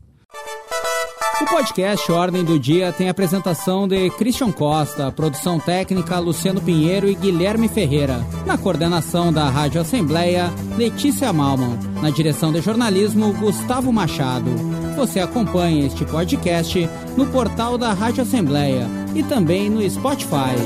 O 1.39 1.45
podcast 1.45 2.11
Ordem 2.11 2.43
do 2.43 2.59
Dia 2.59 2.95
tem 2.95 3.11
apresentação 3.11 3.87
de 3.87 4.09
Christian 4.11 4.51
Costa, 4.51 5.13
produção 5.13 5.61
técnica 5.61 6.19
Luciano 6.19 6.63
Pinheiro 6.63 7.11
e 7.11 7.15
Guilherme 7.15 7.69
Ferreira. 7.69 8.21
Na 8.47 8.57
coordenação 8.57 9.31
da 9.31 9.47
Rádio 9.51 9.83
Assembleia, 9.83 10.51
Letícia 10.79 11.31
Malman. 11.35 11.79
Na 12.01 12.09
direção 12.09 12.51
de 12.51 12.63
jornalismo, 12.63 13.35
Gustavo 13.35 13.93
Machado. 13.93 14.51
Você 14.97 15.21
acompanha 15.21 15.87
este 15.87 16.07
podcast 16.07 16.89
no 17.19 17.27
portal 17.27 17.77
da 17.77 17.93
Rádio 17.93 18.23
Assembleia 18.23 18.89
e 19.15 19.23
também 19.23 19.69
no 19.69 19.89
Spotify. 19.89 20.57